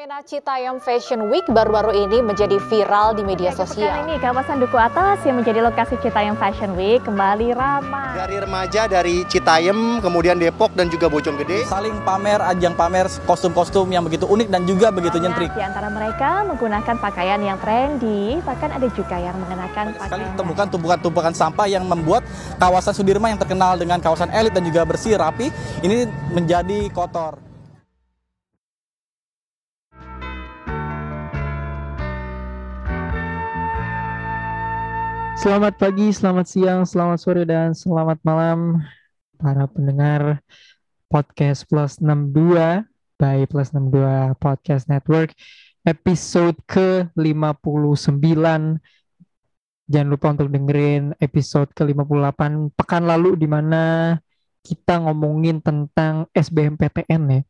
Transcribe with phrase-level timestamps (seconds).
[0.00, 4.08] Fenomena Citayam Fashion Week baru-baru ini menjadi viral di media sosial.
[4.08, 8.16] ini kawasan Duku Atas yang menjadi lokasi Citayam Fashion Week kembali ramai.
[8.16, 11.68] Dari remaja dari Citayam, kemudian Depok dan juga Bojonggede.
[11.68, 15.52] Saling pamer, ajang pamer kostum-kostum yang begitu unik dan juga begitu nyentrik.
[15.52, 20.32] Di antara mereka menggunakan pakaian yang trendy, bahkan ada juga yang mengenakan Sekali pakaian.
[20.40, 22.24] temukan tumpukan-tumpukan sampah yang membuat
[22.56, 25.52] kawasan Sudirman yang terkenal dengan kawasan elit dan juga bersih rapi
[25.84, 27.49] ini menjadi kotor.
[35.40, 38.76] Selamat pagi, selamat siang, selamat sore, dan selamat malam
[39.40, 40.44] para pendengar
[41.08, 42.84] podcast Plus 62
[43.16, 45.32] by Plus 62 Podcast Network
[45.88, 48.36] episode ke-59
[49.88, 54.20] Jangan lupa untuk dengerin episode ke-58 pekan lalu di mana
[54.60, 57.40] kita ngomongin tentang SBMPTN ya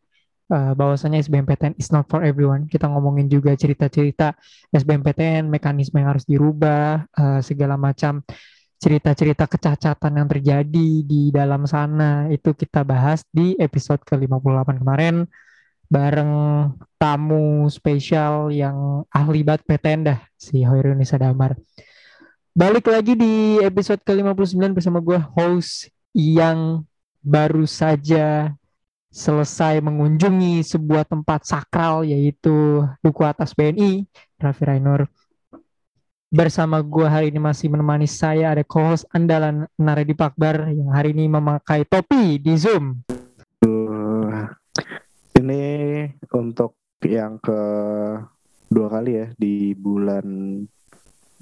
[0.51, 2.67] Eh, bahwasanya SBMPTN is not for everyone.
[2.67, 4.35] Kita ngomongin juga cerita-cerita
[4.75, 8.27] SBMPTN, mekanisme yang harus dirubah, eh, segala macam
[8.83, 15.29] cerita-cerita kecacatan yang terjadi di dalam sana itu kita bahas di episode ke-58 kemarin
[15.87, 16.33] bareng
[16.97, 21.55] tamu spesial yang ahli banget PTN dah si Hoirunisa Damar.
[22.51, 26.83] Balik lagi di episode ke-59 bersama gue host yang
[27.23, 28.57] baru saja
[29.11, 34.07] selesai mengunjungi sebuah tempat sakral yaitu Duku Atas BNI,
[34.39, 35.11] Raffi Rainur.
[36.31, 41.27] Bersama gue hari ini masih menemani saya ada co-host andalan Naredi Pakbar yang hari ini
[41.27, 43.03] memakai topi di Zoom.
[43.67, 44.47] Uh,
[45.35, 47.61] ini untuk yang ke
[48.71, 50.23] dua kali ya di bulan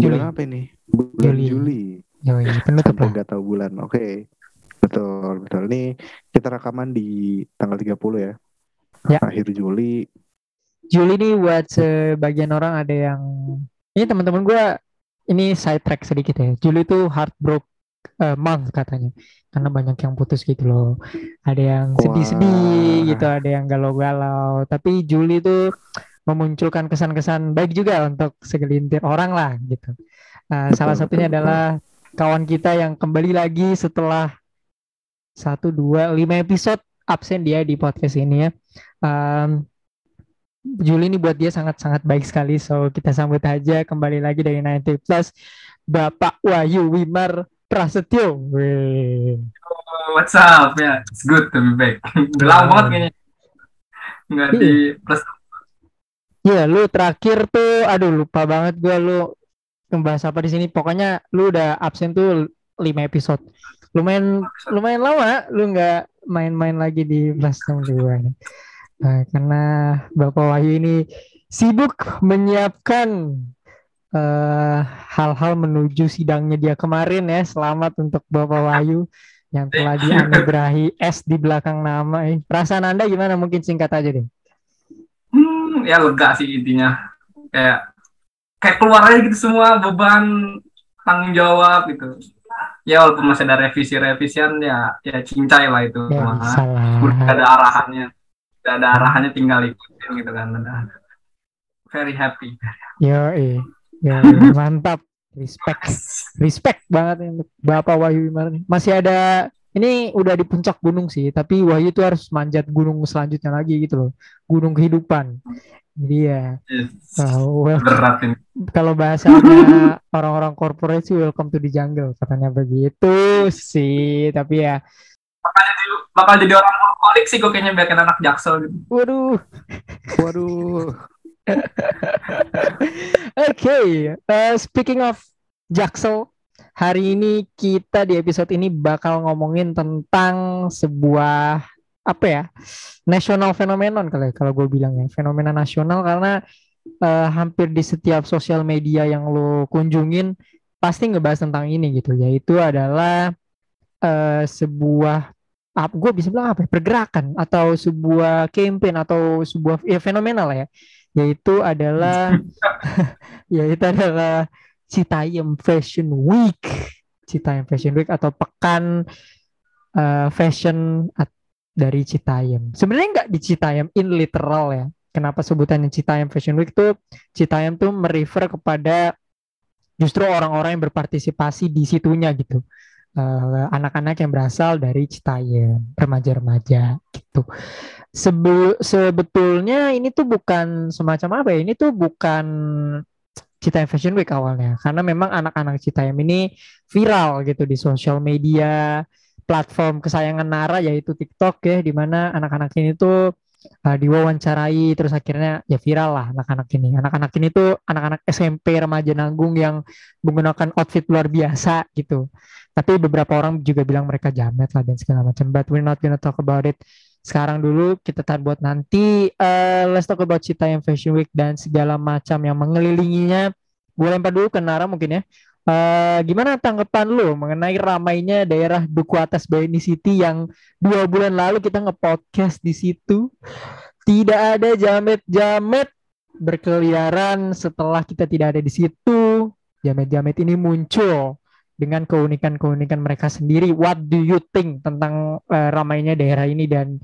[0.00, 0.16] Juli.
[0.16, 0.62] bulan apa ini?
[0.88, 1.46] Bulan Juli.
[1.52, 1.82] Juli.
[2.24, 3.12] Yoi, penutup Sampai lah.
[3.12, 3.72] nggak tahu bulan.
[3.84, 4.32] Oke.
[4.88, 5.62] Betul, betul.
[5.68, 5.82] Ini
[6.32, 8.32] kita rekaman di tanggal 30 ya.
[9.06, 9.20] Ya.
[9.22, 10.08] Akhir Juli.
[10.88, 13.20] Juli ini buat sebagian orang ada yang
[13.92, 14.62] ini teman-teman gue
[15.28, 16.56] ini side track sedikit ya.
[16.56, 17.68] Juli itu heartbroken
[18.24, 19.12] eh, month katanya
[19.52, 20.90] karena banyak yang putus gitu loh.
[21.44, 24.64] Ada yang sedih-sedih gitu, ada yang galau-galau.
[24.64, 25.68] Tapi Juli itu
[26.28, 29.96] memunculkan kesan-kesan baik juga untuk segelintir orang lah gitu.
[30.48, 31.64] Salah Betul, satunya betul, adalah
[32.16, 34.32] kawan kita yang kembali lagi setelah
[35.38, 38.50] satu dua lima episode absen dia di podcast ini ya.
[39.06, 39.62] Em,
[40.68, 42.60] Juli ini buat dia sangat-sangat baik sekali.
[42.60, 45.32] So kita sambut aja kembali lagi dari 90 Plus
[45.86, 48.36] Bapak Wahyu Wimar Prasetyo.
[48.52, 49.40] Wih.
[50.12, 50.76] What's up?
[50.76, 51.94] Ya, it's good to be back.
[52.36, 53.10] Udah lama banget kayaknya.
[54.28, 55.20] Nggak di plus.
[56.44, 59.18] Iya, lu terakhir tuh, aduh lupa banget gua lu
[59.88, 60.66] membahas apa di sini.
[60.68, 63.40] Pokoknya lu udah absen tuh 5 episode.
[63.96, 68.34] Lumayan lumayan lama lu nggak main-main lagi di Plus 62 nih.
[68.98, 69.62] Nah, karena
[70.12, 70.96] Bapak Wahyu ini
[71.48, 73.08] sibuk menyiapkan
[74.12, 74.80] eh,
[75.14, 77.40] hal-hal menuju sidangnya dia kemarin ya.
[77.46, 79.08] Selamat untuk Bapak Wahyu
[79.48, 82.28] yang telah dianugerahi S di belakang nama.
[82.28, 82.44] Eh.
[82.44, 83.38] Perasaan Anda gimana?
[83.40, 84.26] Mungkin singkat aja deh.
[85.32, 87.16] Hmm, ya lega sih intinya.
[87.48, 87.96] Kayak
[88.60, 90.58] kayak keluar aja gitu semua beban
[91.06, 92.20] tanggung jawab gitu.
[92.88, 96.24] Ya walaupun masih ada revisi-revisian ya ya cincai lah itu Ya,
[96.56, 97.04] salah.
[97.04, 98.06] Udah ada arahannya.
[98.64, 100.56] Udah ada arahannya tinggal ikutin gitu kan.
[100.56, 100.88] Udah.
[101.92, 102.56] Very happy.
[103.04, 103.36] Yo,
[104.00, 104.16] yo,
[104.56, 105.04] mantap.
[105.38, 105.86] Respect,
[106.42, 108.66] respect banget nih Bapak Wahyu Wimar nih.
[108.66, 113.54] Masih ada, ini udah di puncak gunung sih, tapi Wahyu itu harus manjat gunung selanjutnya
[113.54, 114.10] lagi gitu loh.
[114.50, 115.38] Gunung kehidupan.
[115.98, 116.94] Jadi ya, Yes.
[117.18, 118.34] uh, well, Berat ini.
[118.70, 119.42] kalau bahasanya
[120.16, 124.30] orang-orang corporate sih welcome to the jungle, katanya begitu sih.
[124.30, 124.78] Tapi ya,
[126.14, 128.74] Bakal jadi orang kolik sih gue kayaknya biar anak jaksel gitu.
[128.86, 129.38] waduh.
[130.18, 130.86] Waduh.
[133.48, 133.78] Oke,
[134.14, 135.16] eh, speaking of
[135.66, 136.26] Jaksel,
[136.74, 141.64] hari ini kita di episode ini bakal ngomongin tentang sebuah
[142.08, 142.42] apa ya
[143.04, 146.00] national phenomenon kali ya, kalau gue bilang ya fenomena nasional.
[146.00, 146.40] Karena
[146.88, 150.32] eh, hampir di setiap sosial media yang lo kunjungin
[150.80, 152.16] pasti ngebahas tentang ini gitu.
[152.16, 153.32] Yaitu adalah
[154.00, 155.36] eh, sebuah
[155.78, 160.64] apa gue bisa bilang apa ya, pergerakan atau sebuah campaign atau sebuah ya fenomena lah
[160.64, 160.66] ya.
[161.12, 162.36] Yaitu adalah
[163.52, 164.48] yaitu adalah
[164.88, 166.64] Citayam Fashion Week.
[167.28, 169.04] Citayam Fashion Week atau pekan
[169.92, 171.37] eh, fashion at-
[171.78, 172.74] dari Citayam.
[172.74, 174.84] Sebenarnya nggak di Citayam in literal ya.
[175.14, 176.98] Kenapa sebutannya Citayam Fashion Week tuh?
[177.30, 179.14] Citayam tuh merefer kepada
[179.94, 182.66] justru orang-orang yang berpartisipasi di situnya gitu.
[183.18, 187.46] Eh, anak-anak yang berasal dari Citayam remaja-remaja gitu.
[188.10, 191.58] Sebel, sebetulnya ini tuh bukan semacam apa ya?
[191.62, 192.46] Ini tuh bukan
[193.58, 194.78] Citayam Fashion Week awalnya.
[194.78, 196.54] Karena memang anak-anak Citayam ini
[196.86, 199.02] viral gitu di sosial media
[199.48, 203.32] platform kesayangan Nara yaitu TikTok ya di mana anak-anak ini tuh
[203.88, 206.88] uh, diwawancarai terus akhirnya ya viral lah anak-anak ini.
[207.00, 209.80] Anak-anak ini tuh anak-anak SMP remaja nanggung yang
[210.20, 212.28] menggunakan outfit luar biasa gitu.
[212.76, 215.48] Tapi beberapa orang juga bilang mereka jamet lah dan segala macam.
[215.50, 216.76] But we're not gonna talk about it
[217.24, 217.96] sekarang dulu.
[218.04, 222.54] Kita tar buat nanti uh, let's talk about Citayam Fashion Week dan segala macam yang
[222.54, 223.50] mengelilinginya.
[223.98, 225.22] Gue lempar dulu ke Nara mungkin ya
[225.68, 230.48] Uh, gimana tanggapan lu mengenai ramainya daerah Duku Atas BNI City yang
[230.80, 233.28] dua bulan lalu kita nge-podcast di situ
[234.08, 235.92] tidak ada jamet-jamet
[236.40, 239.52] berkeliaran setelah kita tidak ada di situ
[239.84, 241.36] jamet-jamet ini muncul
[241.76, 246.96] dengan keunikan-keunikan mereka sendiri what do you think tentang uh, ramainya daerah ini dan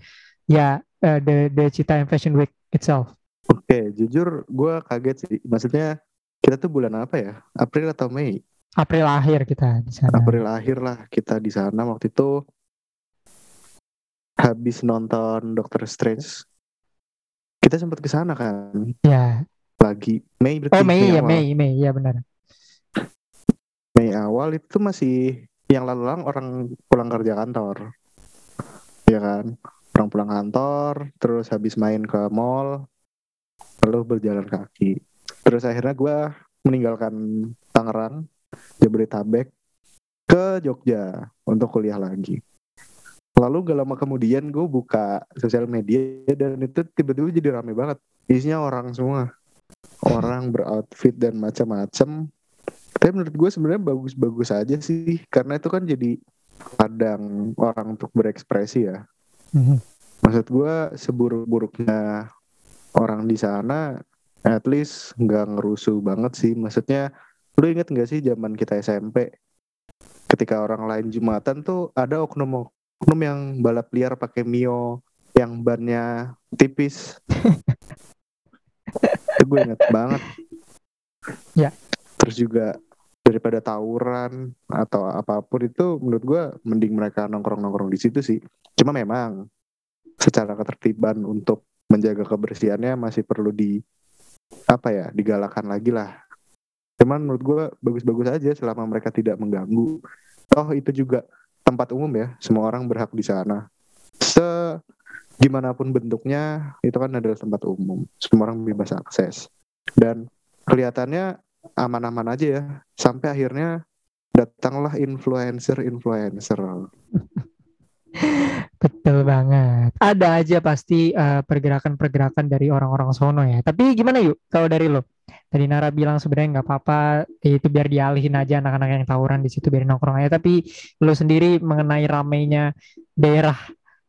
[0.48, 3.12] ya uh, the the Citayam Fashion Week itself
[3.44, 5.36] Oke, jujur gue kaget sih.
[5.44, 6.00] Maksudnya
[6.40, 7.32] kita tuh bulan apa ya?
[7.52, 8.40] April atau Mei?
[8.74, 10.18] April akhir kita di sana.
[10.18, 12.42] April akhir lah kita di sana waktu itu
[14.34, 16.42] habis nonton Doctor Strange.
[17.62, 19.46] Kita sempat ke sana kan Ya.
[19.78, 20.74] lagi Mei berarti.
[20.74, 21.30] Oh Mei ya awal.
[21.30, 22.14] Mei Mei ya benar.
[23.94, 26.46] Mei awal itu masih yang lalu-lalang orang
[26.90, 27.94] pulang kerja kantor.
[29.06, 29.54] Ya kan?
[29.94, 32.90] Orang pulang kantor, terus habis main ke mall,
[33.86, 34.98] lalu berjalan kaki.
[35.46, 36.16] Terus akhirnya gue
[36.66, 37.14] meninggalkan
[37.70, 38.26] Tangerang,
[38.78, 39.52] Jabodetabek,
[40.24, 42.40] ke Jogja untuk kuliah lagi.
[43.34, 45.98] Lalu gak lama kemudian gue buka sosial media
[46.38, 47.98] dan itu tiba-tiba jadi rame banget.
[48.30, 49.34] Isinya orang semua.
[50.06, 52.30] Orang beroutfit dan macam-macam.
[52.94, 55.18] Tapi menurut gue sebenarnya bagus-bagus aja sih.
[55.26, 56.14] Karena itu kan jadi
[56.78, 59.02] kadang orang untuk berekspresi ya.
[59.50, 59.82] Mhm.
[60.24, 62.30] Maksud gue seburuk-buruknya
[62.96, 63.98] orang di sana
[64.46, 66.52] at least nggak ngerusuh banget sih.
[66.54, 67.10] Maksudnya
[67.60, 69.30] lu inget nggak sih zaman kita SMP
[70.26, 72.66] ketika orang lain jumatan tuh ada oknum
[72.98, 75.04] oknum yang balap liar pakai mio
[75.34, 77.18] yang bannya tipis.
[79.34, 80.22] itu gue inget banget.
[81.58, 81.70] Ya.
[82.22, 82.78] Terus juga
[83.24, 88.38] daripada tawuran atau apa pun itu menurut gue mending mereka nongkrong-nongkrong di situ sih.
[88.78, 89.50] Cuma memang
[90.16, 93.82] secara ketertiban untuk menjaga kebersihannya masih perlu di
[94.70, 96.23] apa ya digalakan lagi lah.
[97.04, 100.00] Cuman menurut gue bagus-bagus aja selama mereka tidak mengganggu.
[100.56, 101.20] Oh itu juga
[101.60, 103.68] tempat umum ya, semua orang berhak di sana.
[104.24, 104.80] Se
[105.36, 109.52] gimana pun bentuknya itu kan adalah tempat umum, semua orang bebas akses.
[109.92, 110.32] Dan
[110.64, 111.36] kelihatannya
[111.76, 112.62] aman-aman aja ya,
[112.96, 113.84] sampai akhirnya
[114.32, 116.56] datanglah influencer-influencer.
[118.80, 119.92] Betul banget.
[120.00, 123.60] Ada aja pasti eh, pergerakan-pergerakan dari orang-orang sono ya.
[123.60, 125.04] Tapi gimana yuk kalau dari lo?
[125.54, 129.50] Tadi Nara bilang sebenarnya nggak apa-apa, eh, itu biar dialihin aja anak-anak yang tawuran di
[129.54, 130.34] situ biar nongkrong aja.
[130.42, 130.66] Tapi
[130.98, 132.74] lo sendiri mengenai ramainya
[133.14, 133.54] daerah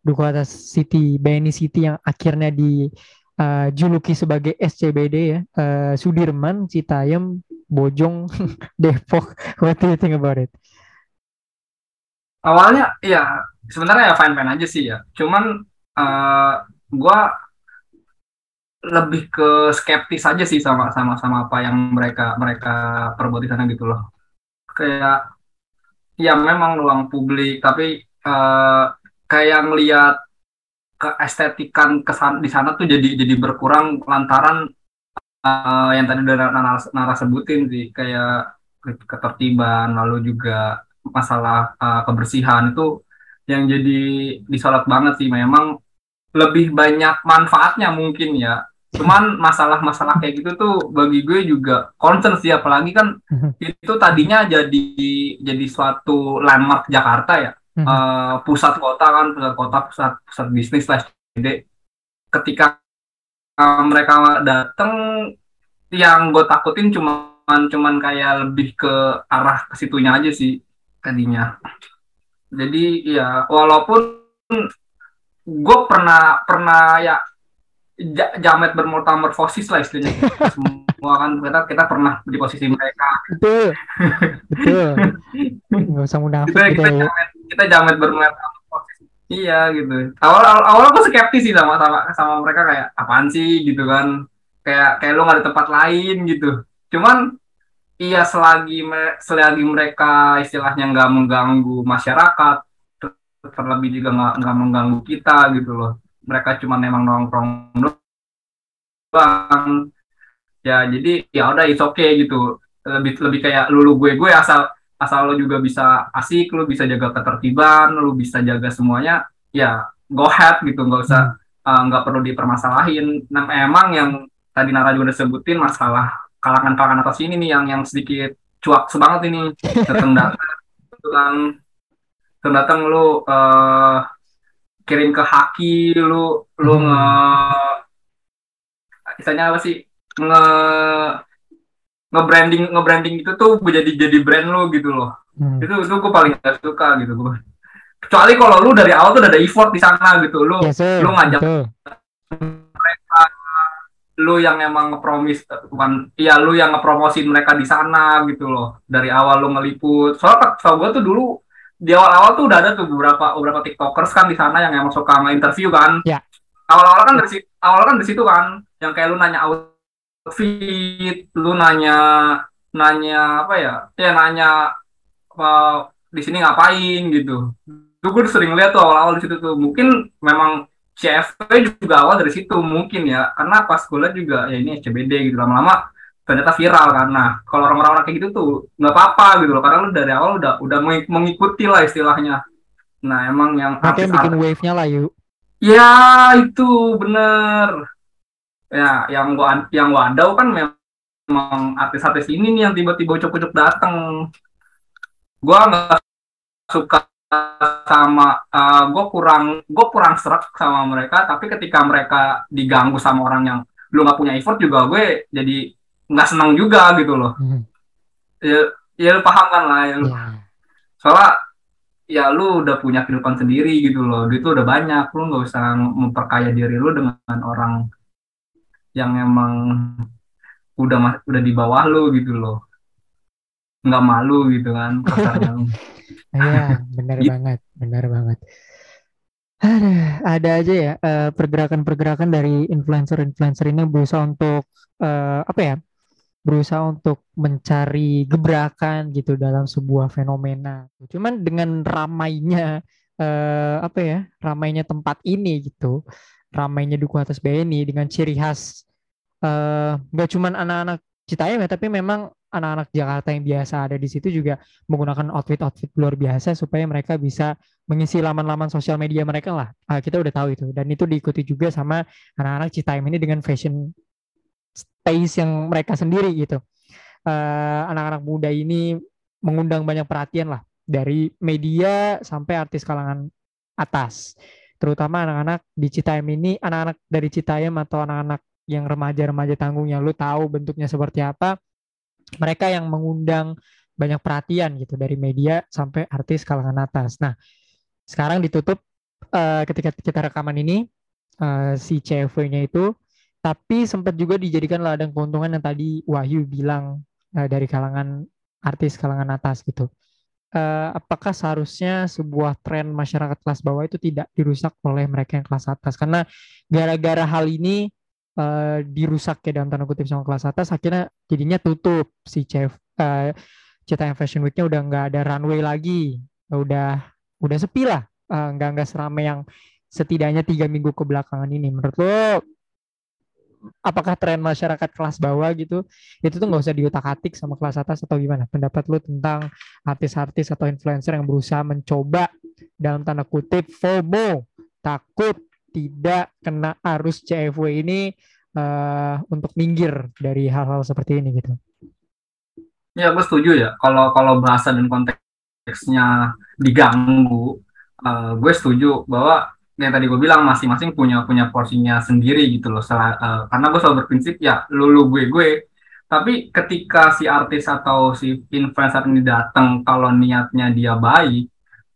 [0.01, 8.25] Duku Atas City, BNI City yang akhirnya dijuluki sebagai SCBD ya, eh, Sudirman, Citayam, Bojong,
[8.81, 9.37] Depok.
[9.61, 10.49] What do you think about it?
[12.45, 15.65] awalnya ya sebenarnya ya fine fine aja sih ya cuman
[15.97, 16.53] eh
[16.93, 17.33] gua
[18.87, 22.73] lebih ke skeptis aja sih sama sama sama apa yang mereka mereka
[23.17, 24.13] perbuat di sana gitu loh.
[24.71, 25.33] Kayak
[26.15, 28.85] ya memang ruang publik tapi eh
[29.25, 30.15] kayak ngelihat
[30.95, 34.69] keestetikan kesan di sana tuh jadi jadi berkurang lantaran
[35.43, 38.55] eh, yang tadi udah Nara, Nara sebutin sih kayak
[39.09, 43.01] ketertiban lalu juga masalah uh, kebersihan itu
[43.45, 44.01] yang jadi
[44.45, 45.29] disorot banget sih.
[45.29, 45.77] Memang
[46.35, 48.65] lebih banyak manfaatnya mungkin ya
[48.95, 53.19] cuman masalah-masalah kayak gitu tuh bagi gue juga concern sih apalagi kan
[53.59, 54.85] itu tadinya jadi
[55.43, 57.83] jadi suatu landmark Jakarta ya Mhm.
[57.83, 61.03] Uh, pusat kota kan pusat kota pusat pusat bisnis lah
[61.35, 61.67] jadi
[62.31, 62.79] ketika
[63.59, 64.91] uh, mereka datang
[65.91, 68.93] yang gue takutin cuman cuman kayak lebih ke
[69.27, 70.63] arah ke situnya aja sih
[71.03, 71.59] tadinya.
[72.47, 74.23] Jadi ya walaupun
[75.45, 77.19] gue pernah pernah ya
[78.43, 80.27] jamet bermetamorfosis lah istilahnya.
[80.55, 83.09] Semua kan kita kita pernah di posisi mereka.
[83.31, 83.71] Betul,
[84.51, 84.89] betul.
[85.95, 86.99] Gak usah munafik kita kita ya.
[87.07, 88.97] jamet kita jamet bermetamorfosis.
[89.31, 90.13] Iya gitu.
[90.19, 93.63] Awal awal, awal gue skeptis sih sama sama sama mereka kayak apaan sih?
[93.63, 94.27] gitu kan.
[94.65, 96.49] Kayak kayak lo nggak ada tempat lain gitu.
[96.91, 97.37] Cuman
[97.95, 102.57] iya selagi me- selagi mereka istilahnya nggak mengganggu masyarakat
[102.99, 107.49] ter- terlebih juga nggak nggak mengganggu kita gitu loh mereka cuma memang nongkrong
[109.15, 109.89] doang.
[110.65, 112.59] Ya jadi ya udah it's okay gitu.
[112.85, 117.11] Lebih lebih kayak lulu gue gue asal asal lo juga bisa asik lo bisa jaga
[117.13, 120.81] ketertiban lo bisa jaga semuanya ya go ahead gitu.
[120.83, 123.29] Nggak usah eh, nggak perlu dipermasalahin.
[123.29, 124.09] Nah emang yang
[124.51, 129.21] tadi Nara juga udah sebutin masalah kalangan-kalangan atas ini nih yang yang sedikit cuak banget
[129.29, 129.41] ini.
[129.61, 130.41] Datang datang
[132.41, 133.99] datang datang lu eh,
[134.85, 136.85] kirim ke haki lu lu Hmm.
[136.85, 137.01] nge
[139.19, 139.75] istilahnya apa sih
[140.15, 140.43] nge
[142.09, 145.59] nge-branding nge-branding itu tuh jadi jadi brand lu gitu loh Hmm.
[145.59, 147.33] itu itu gue paling gak suka gitu gue
[147.99, 151.03] kecuali kalau lu dari awal tuh udah ada effort di sana gitu lu Yes, sir.
[151.03, 151.41] lu ngajak
[152.71, 153.21] mereka
[154.15, 159.11] lu yang emang ngepromis bukan iya lu yang ngepromosin mereka di sana gitu loh dari
[159.11, 161.43] awal lu ngeliput soalnya tau gue tuh dulu
[161.75, 165.19] di awal-awal tuh udah ada tuh beberapa beberapa tiktokers kan di sana yang emang suka
[165.21, 166.01] nge-interview kan.
[166.07, 166.23] Ya.
[166.65, 168.45] awal-awal kan dari situ awal kan dari situ kan
[168.81, 171.97] yang kayak lu nanya outfit lu nanya
[172.73, 174.73] nanya apa ya ya nanya
[175.35, 175.51] apa,
[176.09, 177.51] di sini ngapain gitu.
[177.99, 179.59] Tuh gue sering lihat tuh awal-awal di situ tuh.
[179.59, 183.35] Mungkin memang CFP juga awal dari situ mungkin ya.
[183.35, 185.35] Karena pas gue lihat juga ya ini SCBD gitu.
[185.35, 185.91] Lama-lama
[186.25, 187.07] ternyata viral kan.
[187.13, 189.61] Nah kalau orang-orang kayak gitu tuh nggak apa-apa gitu loh.
[189.61, 192.41] Karena lu dari awal udah udah mengi- mengikuti lah istilahnya.
[193.05, 195.13] Nah emang yang yang bikin wave-nya lah yuk.
[195.61, 195.93] ya
[196.41, 197.93] itu bener.
[198.73, 204.27] Ya yang gua yang wadau kan memang artis-artis ini nih yang tiba-tiba ucuk-ucuk datang
[205.39, 206.01] gua nggak
[206.73, 207.05] suka
[207.85, 211.29] sama eh, gua kurang gua kurang serak sama mereka.
[211.29, 213.59] Tapi ketika mereka diganggu sama orang yang
[213.93, 215.71] lu nggak punya effort juga gue jadi
[216.05, 217.61] nggak senang juga gitu loh Hmm.
[218.39, 218.59] ya,
[218.95, 220.25] ya lu paham kan lah ya, lu- Ya.
[220.95, 221.29] soalnya
[222.05, 225.73] ya lu udah punya kehidupan sendiri gitu loh duit lu udah banyak lu nggak usah
[225.73, 227.89] memperkaya diri lu dengan orang
[228.93, 229.53] yang emang
[230.77, 232.69] udah udah di bawah lu gitu loh
[233.81, 235.53] nggak malu gitu kan kasarnya.
[236.35, 237.31] Iya, benar Gitu.
[237.31, 238.37] banget, benar banget.
[239.63, 244.67] Aduh, ada aja ya eh, pergerakan-pergerakan dari influencer-influencer ini berusaha untuk
[244.99, 245.75] eh, apa ya?
[246.45, 250.85] Berusaha untuk mencari gebrakan gitu dalam sebuah fenomena.
[251.09, 252.85] Cuman dengan ramainya
[253.17, 254.19] eh, apa ya?
[254.37, 256.05] Ramainya tempat ini gitu.
[256.53, 258.85] Ramainya Duku Atas BNI dengan ciri khas
[259.43, 264.29] eh nggak cuman anak-anak Citayam ya, tapi memang anak-anak Jakarta yang biasa ada di situ
[264.29, 267.57] juga menggunakan outfit-outfit luar biasa supaya mereka bisa
[267.89, 269.73] mengisi laman-laman sosial media mereka lah.
[269.89, 272.05] Ah, kita udah tahu itu dan itu diikuti juga sama
[272.37, 273.89] anak-anak Citayam ini dengan fashion
[274.75, 276.59] space yang mereka sendiri gitu.
[277.25, 278.99] Eh, anak-anak muda ini
[279.41, 283.25] mengundang banyak perhatian lah dari media sampai artis kalangan
[283.73, 284.37] atas.
[284.77, 290.13] Terutama anak-anak di Citayam ini, anak-anak dari Citayam atau anak-anak yang remaja-remaja tanggung yang lu
[290.13, 291.57] tahu bentuknya seperti apa,
[292.37, 293.57] mereka yang mengundang
[293.95, 297.17] banyak perhatian gitu dari media sampai artis kalangan atas.
[297.17, 297.33] Nah,
[298.05, 298.81] sekarang ditutup
[299.31, 300.85] eh, ketika kita rekaman ini
[301.41, 302.91] eh, si CV-nya itu,
[303.45, 307.05] tapi sempat juga dijadikan ladang keuntungan yang tadi Wahyu bilang
[307.37, 308.25] eh, dari kalangan
[308.65, 309.85] artis kalangan atas gitu.
[310.49, 315.69] Eh, apakah seharusnya sebuah tren masyarakat kelas bawah itu tidak dirusak oleh mereka yang kelas
[315.69, 315.93] atas?
[315.93, 316.25] Karena
[316.65, 317.93] gara-gara hal ini
[318.41, 323.29] eh, dirusak ya dalam tanda kutip sama kelas atas, akhirnya jadinya tutup si eh,
[323.85, 326.17] Citayam Fashion Week-nya udah nggak ada runway lagi,
[326.49, 326.97] udah
[327.45, 329.39] udah sepi lah, Eh, nggak nggak seramai yang
[329.85, 331.69] setidaknya tiga minggu kebelakangan ini.
[331.69, 332.41] Menurut lo,
[333.81, 335.85] apakah tren masyarakat kelas bawah gitu,
[336.21, 338.45] itu tuh nggak usah diutak-atik sama kelas atas atau gimana?
[338.49, 339.49] Pendapat lo tentang
[339.85, 342.29] artis-artis atau influencer yang berusaha mencoba
[342.75, 344.47] dalam tanda kutip FOMO,
[344.79, 345.35] takut
[345.75, 348.15] tidak kena arus CFW ini
[348.55, 351.51] eh, untuk minggir dari hal-hal seperti ini gitu.
[352.95, 357.59] ya gue setuju ya kalau kalau bahasa dan konteksnya diganggu
[357.99, 362.79] eh, gue setuju bahwa yang tadi gue bilang masing-masing punya punya porsinya sendiri gitu loh.
[362.79, 365.49] Sel- eh, karena gue selalu berprinsip ya lu lu gue gue.
[366.05, 371.43] Tapi ketika si artis atau si influencer ini datang kalau niatnya dia baik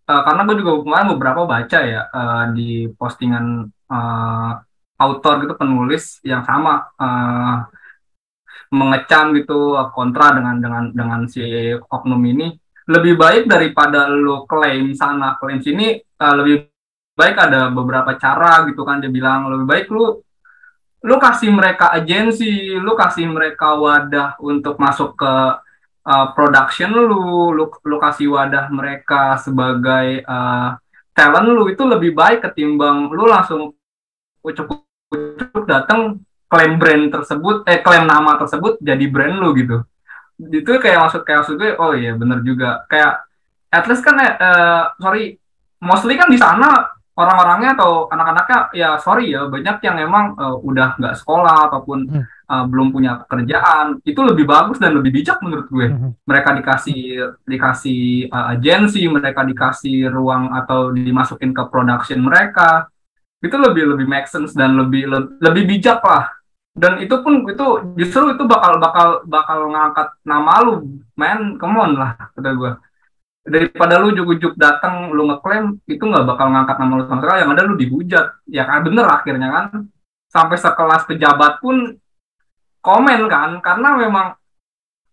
[0.10, 2.70] eh, karena gue juga kemarin beberapa baca ya eh, di
[3.00, 4.52] postingan eh,
[5.00, 7.58] autor gitu penulis yang sama eh,
[8.70, 12.54] mengecam gitu kontra dengan dengan dengan si oknum ini.
[12.90, 16.69] Lebih baik daripada lo klaim sana klaim sini eh, lebih
[17.20, 20.24] baik ada beberapa cara gitu kan dia bilang lebih baik lu
[21.04, 25.34] lu kasih mereka agensi lu kasih mereka wadah untuk masuk ke
[26.08, 30.80] uh, production lu lu lu kasih wadah mereka sebagai uh,
[31.12, 33.76] talent lu itu lebih baik ketimbang lu langsung
[34.40, 39.78] ucuk-ucuk datang klaim brand tersebut eh klaim nama tersebut jadi brand lu gitu.
[40.40, 42.88] Itu kayak maksud kayak maksud gue oh iya bener juga.
[42.90, 43.28] Kayak
[43.70, 45.24] at least kan eh, eh, sorry
[45.84, 50.96] mostly kan di sana orang-orangnya atau anak-anaknya ya sorry ya banyak yang emang eh, udah
[50.96, 52.24] nggak sekolah ataupun Hmm.
[52.26, 54.00] eh, belum punya pekerjaan.
[54.02, 55.88] Itu lebih bagus dan lebih bijak menurut gue.
[55.92, 56.10] Mhm.
[56.26, 57.00] mereka dikasih
[57.46, 62.88] dikasih uh, agensi mereka dikasih ruang atau dimasukin ke production mereka.
[63.44, 66.32] Itu lebih lebih make sense dan lebih le- lebih bijak lah.
[66.74, 67.68] Dan itu pun itu
[68.00, 72.72] justru itu bakal bakal bakal ngangkat nama lu man come on lah kata gue
[73.46, 77.40] daripada lu jujuk-jujuk datang lu ngeklaim itu nggak bakal ngangkat nama lu sama sekali.
[77.44, 78.26] Yang ada lu dihujat.
[78.50, 79.66] Ya kan bener akhirnya kan.
[80.30, 81.98] Sampai sekelas pejabat pun
[82.80, 84.28] komen kan karena memang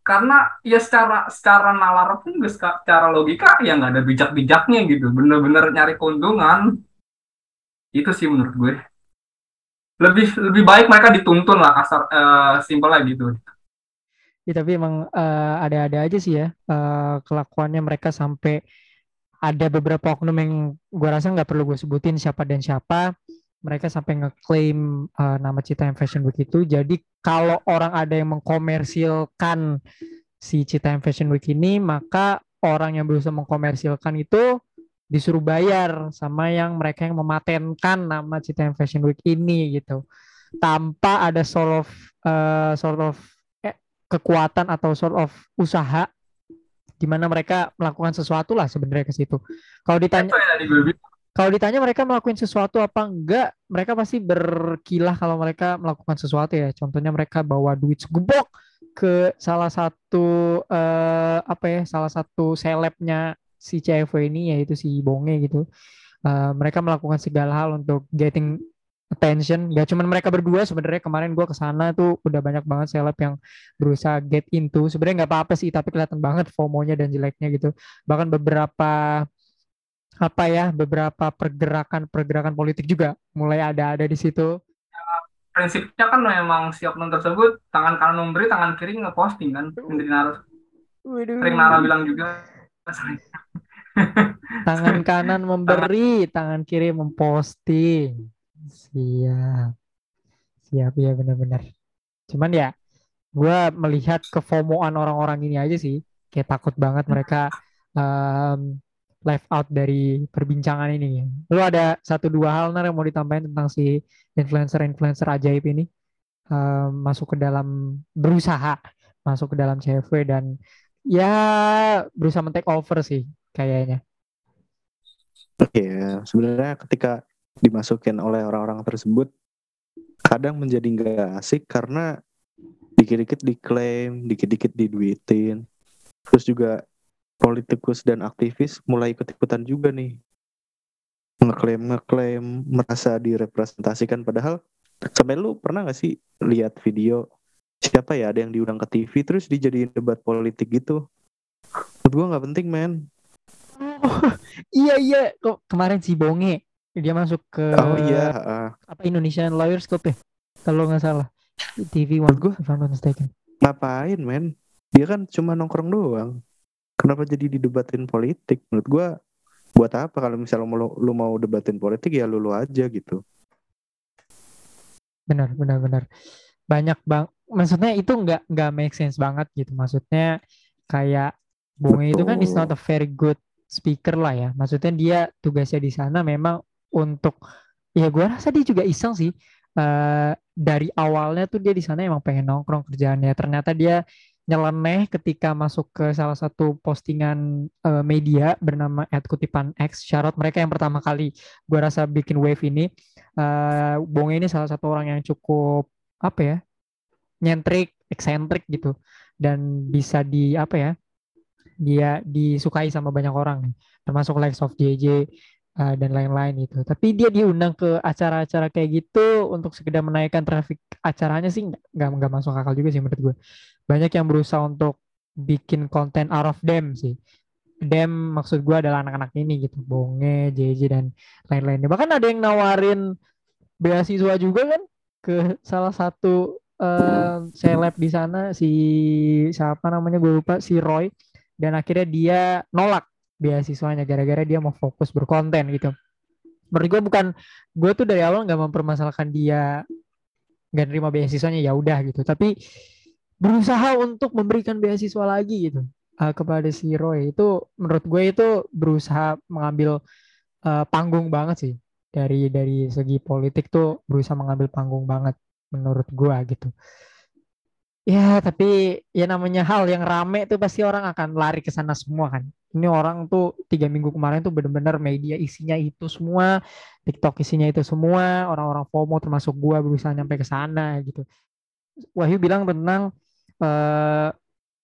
[0.07, 5.11] karena ya secara secara nalar pun secara logika ya nggak ada bijak-bijaknya gitu.
[5.11, 6.79] Bener-bener nyari keuntungan.
[7.91, 8.75] Itu sih menurut gue.
[9.97, 13.33] Lebih lebih baik mereka dituntun lah kasar eh, simpel lah gitu
[14.47, 18.63] Ya, tapi emang eh, ada-ada aja sih ya eh, kelakuannya mereka sampai
[19.43, 20.53] ada beberapa oknum yang
[20.89, 23.13] gua rasa nggak perlu gue sebutin siapa dan siapa.
[23.67, 26.63] Mereka sampai ngeklaim eh, nama Citaem Fashion Week itu.
[26.63, 29.83] Jadi kalau orang ada yang mengkomersilkan
[30.39, 34.63] si Citaem Fashion Week ini, maka orang yang berusaha mengkomersilkan itu
[35.07, 40.07] disuruh bayar sama yang mereka yang mematenkan nama Citaem Fashion Week ini gitu.
[40.63, 41.89] Tanpa ada sort of
[42.23, 43.19] eh, sort of
[44.07, 46.07] kekuatan atau sort of usaha
[46.97, 49.37] di mana mereka melakukan sesuatu lah sebenarnya ke situ.
[49.85, 50.33] Kalau ditanya
[51.37, 56.73] kalau ditanya mereka melakukan sesuatu apa enggak, mereka pasti berkilah kalau mereka melakukan sesuatu ya.
[56.73, 58.49] Contohnya mereka bawa duit segebok
[58.97, 65.37] ke salah satu eh, apa ya, salah satu selebnya si cewek ini yaitu si Bonge
[65.45, 65.69] gitu.
[66.25, 68.57] Eh, mereka melakukan segala hal untuk getting
[69.11, 69.71] attention.
[69.73, 73.35] Gak cuma mereka berdua sebenarnya kemarin gua ke sana tuh udah banyak banget seleb yang
[73.79, 74.91] berusaha get into.
[74.91, 77.69] Sebenarnya nggak apa-apa sih, tapi kelihatan banget FOMO-nya dan jeleknya gitu.
[78.05, 79.25] Bahkan beberapa
[80.17, 84.61] apa ya beberapa pergerakan-pergerakan politik juga mulai ada-ada di situ.
[85.57, 90.45] prinsipnya kan memang si oknum tersebut tangan kanan memberi tangan kiri ngeposting kan Indri Nara
[91.01, 92.45] sering Nara bilang juga
[94.67, 98.36] Tangan kanan memberi, tangan kiri memposting.
[98.67, 99.73] Siap.
[100.67, 101.63] Siap ya benar-benar.
[102.31, 102.69] Cuman ya
[103.37, 106.03] gue melihat kefomoan orang-orang ini aja sih.
[106.31, 107.49] Kayak takut banget mereka
[107.95, 108.77] um,
[109.23, 111.27] left out dari perbincangan ini.
[111.51, 114.03] Lu ada satu dua hal nar yang mau ditambahin tentang si
[114.37, 115.87] influencer-influencer ajaib ini
[116.51, 118.79] um, masuk ke dalam berusaha
[119.27, 120.55] masuk ke dalam CV dan
[121.03, 121.35] ya
[122.15, 124.07] berusaha men-take over sih kayaknya.
[125.59, 126.23] Oke, ya.
[126.23, 127.27] sebenarnya ketika
[127.61, 129.33] dimasukin oleh orang-orang tersebut
[130.21, 132.21] kadang menjadi nggak asik karena
[132.97, 135.69] dikit-dikit diklaim, dikit-dikit diduitin.
[136.27, 136.83] Terus juga
[137.37, 140.17] politikus dan aktivis mulai ikut-ikutan juga nih.
[141.45, 144.65] Ngeklaim, ngeklaim, merasa direpresentasikan padahal
[145.13, 147.29] sampai lu pernah gak sih lihat video
[147.79, 151.07] siapa ya ada yang diundang ke TV terus dijadiin debat politik gitu.
[152.03, 152.93] Menurut gua nggak penting, men.
[153.79, 154.21] Oh,
[154.85, 156.66] iya iya kok kemarin si Bonge
[156.97, 158.69] dia masuk ke Oh iya, ah.
[158.89, 160.15] apa Indonesian Lawyers Club ya?
[160.61, 161.29] Kalau nggak salah.
[161.77, 163.29] Di TV One gua- if I'm not mistaken.
[163.57, 164.53] ngapain men?
[164.93, 166.31] Dia kan cuma nongkrong doang.
[166.97, 168.65] Kenapa jadi didebatin politik?
[168.69, 169.07] Menurut gua
[169.73, 170.17] buat apa?
[170.17, 173.21] Kalau misalnya lu, lu mau debatin politik ya lu, lu aja gitu.
[175.27, 176.03] Benar benar benar.
[176.67, 179.73] Banyak bang maksudnya itu nggak nggak make sense banget gitu.
[179.75, 180.41] Maksudnya
[180.87, 181.37] kayak
[181.77, 183.37] Bonge itu kan is not a very good
[183.69, 184.49] speaker lah ya.
[184.57, 187.37] Maksudnya dia tugasnya di sana memang untuk
[187.97, 189.31] ya gua rasa dia juga iseng sih.
[189.77, 193.33] Eh, dari awalnya tuh dia di sana emang pengen nongkrong kerjaannya.
[193.37, 194.05] Ternyata dia
[194.47, 200.07] nyeleneh ketika masuk ke salah satu postingan eh, media bernama @kutipan X.
[200.09, 201.33] Syarat mereka yang pertama kali
[201.69, 202.89] gua rasa bikin wave ini
[203.37, 205.85] eh Bonge ini salah satu orang yang cukup
[206.17, 206.57] apa ya
[207.45, 208.97] nyentrik eksentrik gitu.
[209.37, 210.91] Dan bisa di apa ya
[211.77, 213.69] dia disukai sama banyak orang
[214.07, 215.29] termasuk likes of JJ
[215.77, 216.81] uh, dan lain-lain itu.
[216.83, 222.33] Tapi dia diundang ke acara-acara kayak gitu untuk sekedar menaikkan traffic acaranya sih nggak nggak
[222.33, 223.35] masuk akal juga sih menurut gue
[223.87, 224.99] banyak yang berusaha untuk
[225.37, 227.15] bikin konten out of them sih.
[227.77, 229.79] Them maksud gue adalah anak-anak ini gitu.
[229.85, 231.05] Bonge JJ dan
[231.47, 231.93] lain-lainnya.
[231.93, 233.15] Bahkan ada yang nawarin
[233.77, 234.83] beasiswa juga kan
[235.21, 238.71] ke salah satu eh, seleb di sana si
[239.53, 241.13] siapa namanya gue lupa si Roy.
[241.57, 242.41] Dan akhirnya dia
[242.73, 243.05] nolak
[243.37, 245.91] beasiswanya gara-gara dia mau fokus berkonten gitu.
[246.73, 247.25] Menurut gue bukan
[247.77, 249.85] gue tuh dari awal nggak mempermasalahkan dia
[250.75, 252.21] nggak nerima beasiswanya ya udah gitu.
[252.25, 252.57] Tapi
[253.37, 255.85] berusaha untuk memberikan beasiswa lagi gitu
[256.19, 257.31] uh, kepada si Roy.
[257.31, 260.01] Itu menurut gue itu berusaha mengambil
[260.67, 261.75] uh, panggung banget sih.
[262.11, 265.37] Dari dari segi politik tuh berusaha mengambil panggung banget
[265.69, 266.69] menurut gue gitu
[268.07, 268.65] ya tapi
[269.11, 272.45] ya namanya hal yang rame tuh pasti orang akan lari ke sana semua kan.
[272.77, 276.63] Ini orang tuh tiga minggu kemarin tuh bener-bener media isinya itu semua
[277.03, 281.27] TikTok isinya itu semua orang-orang FOMO termasuk gue berusaha nyampe ke sana gitu.
[282.15, 283.11] Wahyu bilang tentang
[283.65, 284.29] uh,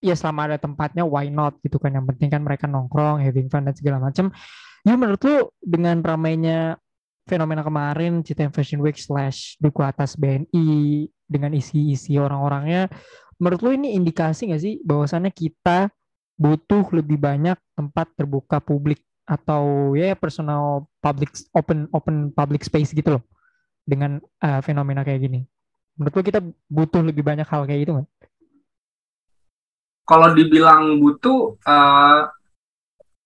[0.03, 1.95] ya selama ada tempatnya why not gitu kan.
[1.95, 4.35] Yang penting kan mereka nongkrong having fun dan segala macam
[4.83, 6.75] ya menurut lu dengan ramainya
[7.23, 12.91] fenomena kemarin Citem Fashion Week slash Duku Atas BNI dengan isi-isi orang-orangnya
[13.39, 15.89] menurut lu ini indikasi nggak sih bahwasannya kita
[16.37, 23.19] butuh lebih banyak tempat terbuka publik atau ya personal public open open public space gitu
[23.19, 23.23] loh
[23.87, 25.47] dengan uh, fenomena kayak gini
[25.95, 28.09] menurut lu kita butuh lebih banyak hal kayak gitu nggak?
[30.03, 32.27] kalau dibilang butuh uh,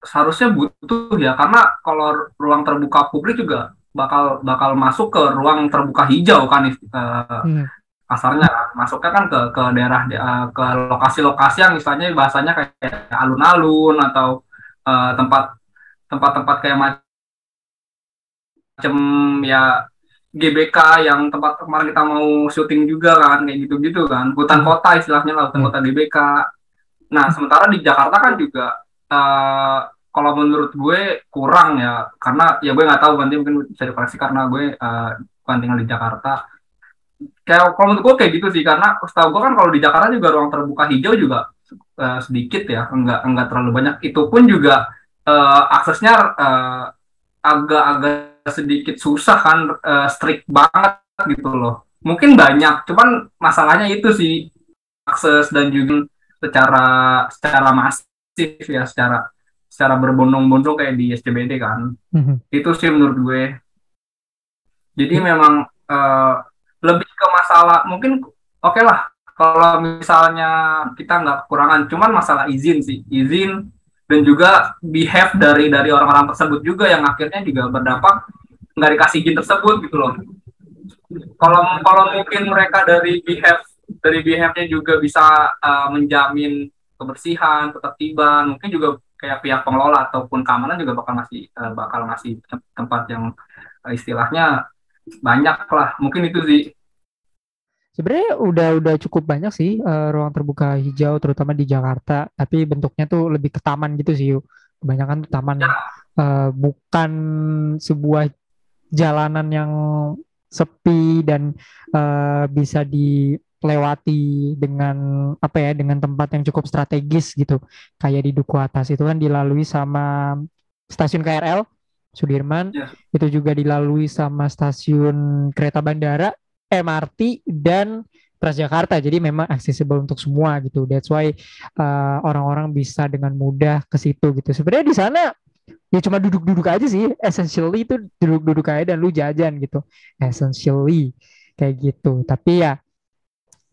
[0.05, 6.05] seharusnya butuh ya karena kalau ruang terbuka publik juga bakal bakal masuk ke ruang terbuka
[6.07, 7.65] hijau kan uh, hmm.
[8.07, 8.47] kasarnya
[8.77, 14.43] masuknya kan ke ke daerah uh, ke lokasi-lokasi yang misalnya bahasanya kayak alun-alun atau
[14.87, 15.51] tempat
[16.07, 16.79] tempat-tempat kayak
[18.79, 18.95] macam
[19.43, 19.83] ya
[20.31, 24.67] GBK yang tempat kemarin kita mau syuting juga kan kayak gitu-gitu kan hutan hmm.
[24.71, 25.67] kota istilahnya lah hutan hmm.
[25.67, 26.17] kota GBK
[27.07, 28.65] Nah, sementara di Jakarta kan juga
[29.11, 29.79] uh,
[30.17, 34.49] kalau menurut gue kurang ya, karena ya gue nggak tahu nanti mungkin bisa dikoreksi karena
[34.49, 35.11] gue uh,
[35.45, 36.49] bukan tinggal di Jakarta.
[37.45, 40.33] Kayak kalau menurut gue kayak gitu sih, karena setahu gue kan kalau di Jakarta juga
[40.33, 41.53] ruang terbuka hijau juga
[42.01, 43.95] uh, sedikit ya, enggak enggak terlalu banyak.
[44.09, 44.89] Itu pun juga
[45.29, 46.33] uh, aksesnya
[47.45, 50.97] agak-agak uh, sedikit susah kan, uh, strict banget
[51.29, 51.85] gitu loh.
[52.01, 54.49] Mungkin banyak, cuman masalahnya itu sih
[55.05, 56.85] akses dan juga secara
[57.33, 59.25] secara masif ya secara
[59.77, 62.49] secara berbondong-bondong kayak di SCBD kan mm-hmm.
[62.49, 63.43] itu sih menurut gue
[64.97, 65.29] jadi mm-hmm.
[65.29, 66.41] memang uh,
[66.81, 69.05] lebih ke masalah mungkin oke okay lah
[69.37, 70.49] kalau misalnya
[70.97, 73.69] kita nggak kekurangan cuman masalah izin sih izin
[74.09, 78.25] dan juga behave dari dari orang-orang tersebut juga yang akhirnya juga berdampak
[78.73, 80.17] nggak dikasih izin tersebut gitu loh
[81.37, 83.61] kalau kalau mungkin mereka dari behave
[84.01, 90.77] dari behive juga bisa uh, menjamin kebersihan, ketertiban, mungkin juga kayak pihak pengelola ataupun keamanan
[90.77, 92.39] juga bakal masih uh, bakal masih
[92.77, 93.33] tempat yang
[93.83, 94.69] uh, istilahnya
[95.19, 95.97] banyak lah.
[95.97, 96.61] Mungkin itu sih.
[97.97, 103.09] Sebenarnya udah udah cukup banyak sih uh, ruang terbuka hijau terutama di Jakarta, tapi bentuknya
[103.09, 104.45] tuh lebih ke taman gitu sih yuk.
[104.77, 105.69] Kebanyakan tuh taman ya.
[106.21, 107.11] uh, bukan
[107.81, 108.29] sebuah
[108.93, 109.71] jalanan yang
[110.47, 111.57] sepi dan
[111.91, 114.97] uh, bisa di lewati dengan
[115.41, 117.57] apa ya dengan tempat yang cukup strategis gitu.
[117.97, 118.93] Kayak di Duku Atas.
[118.93, 120.37] Itu kan dilalui sama
[120.87, 121.65] stasiun KRL
[122.17, 122.73] Sudirman.
[122.73, 122.89] Ya.
[123.13, 126.33] itu juga dilalui sama stasiun kereta bandara
[126.69, 128.01] MRT dan
[128.37, 129.01] Transjakarta.
[129.01, 130.85] Jadi memang accessible untuk semua gitu.
[130.85, 131.33] That's why
[131.77, 134.53] uh, orang-orang bisa dengan mudah ke situ gitu.
[134.53, 135.21] Sebenarnya di sana
[135.89, 137.09] ya cuma duduk-duduk aja sih.
[137.17, 139.81] Essentially itu duduk-duduk aja dan lu jajan gitu.
[140.21, 141.17] Essentially.
[141.57, 142.21] Kayak gitu.
[142.29, 142.77] Tapi ya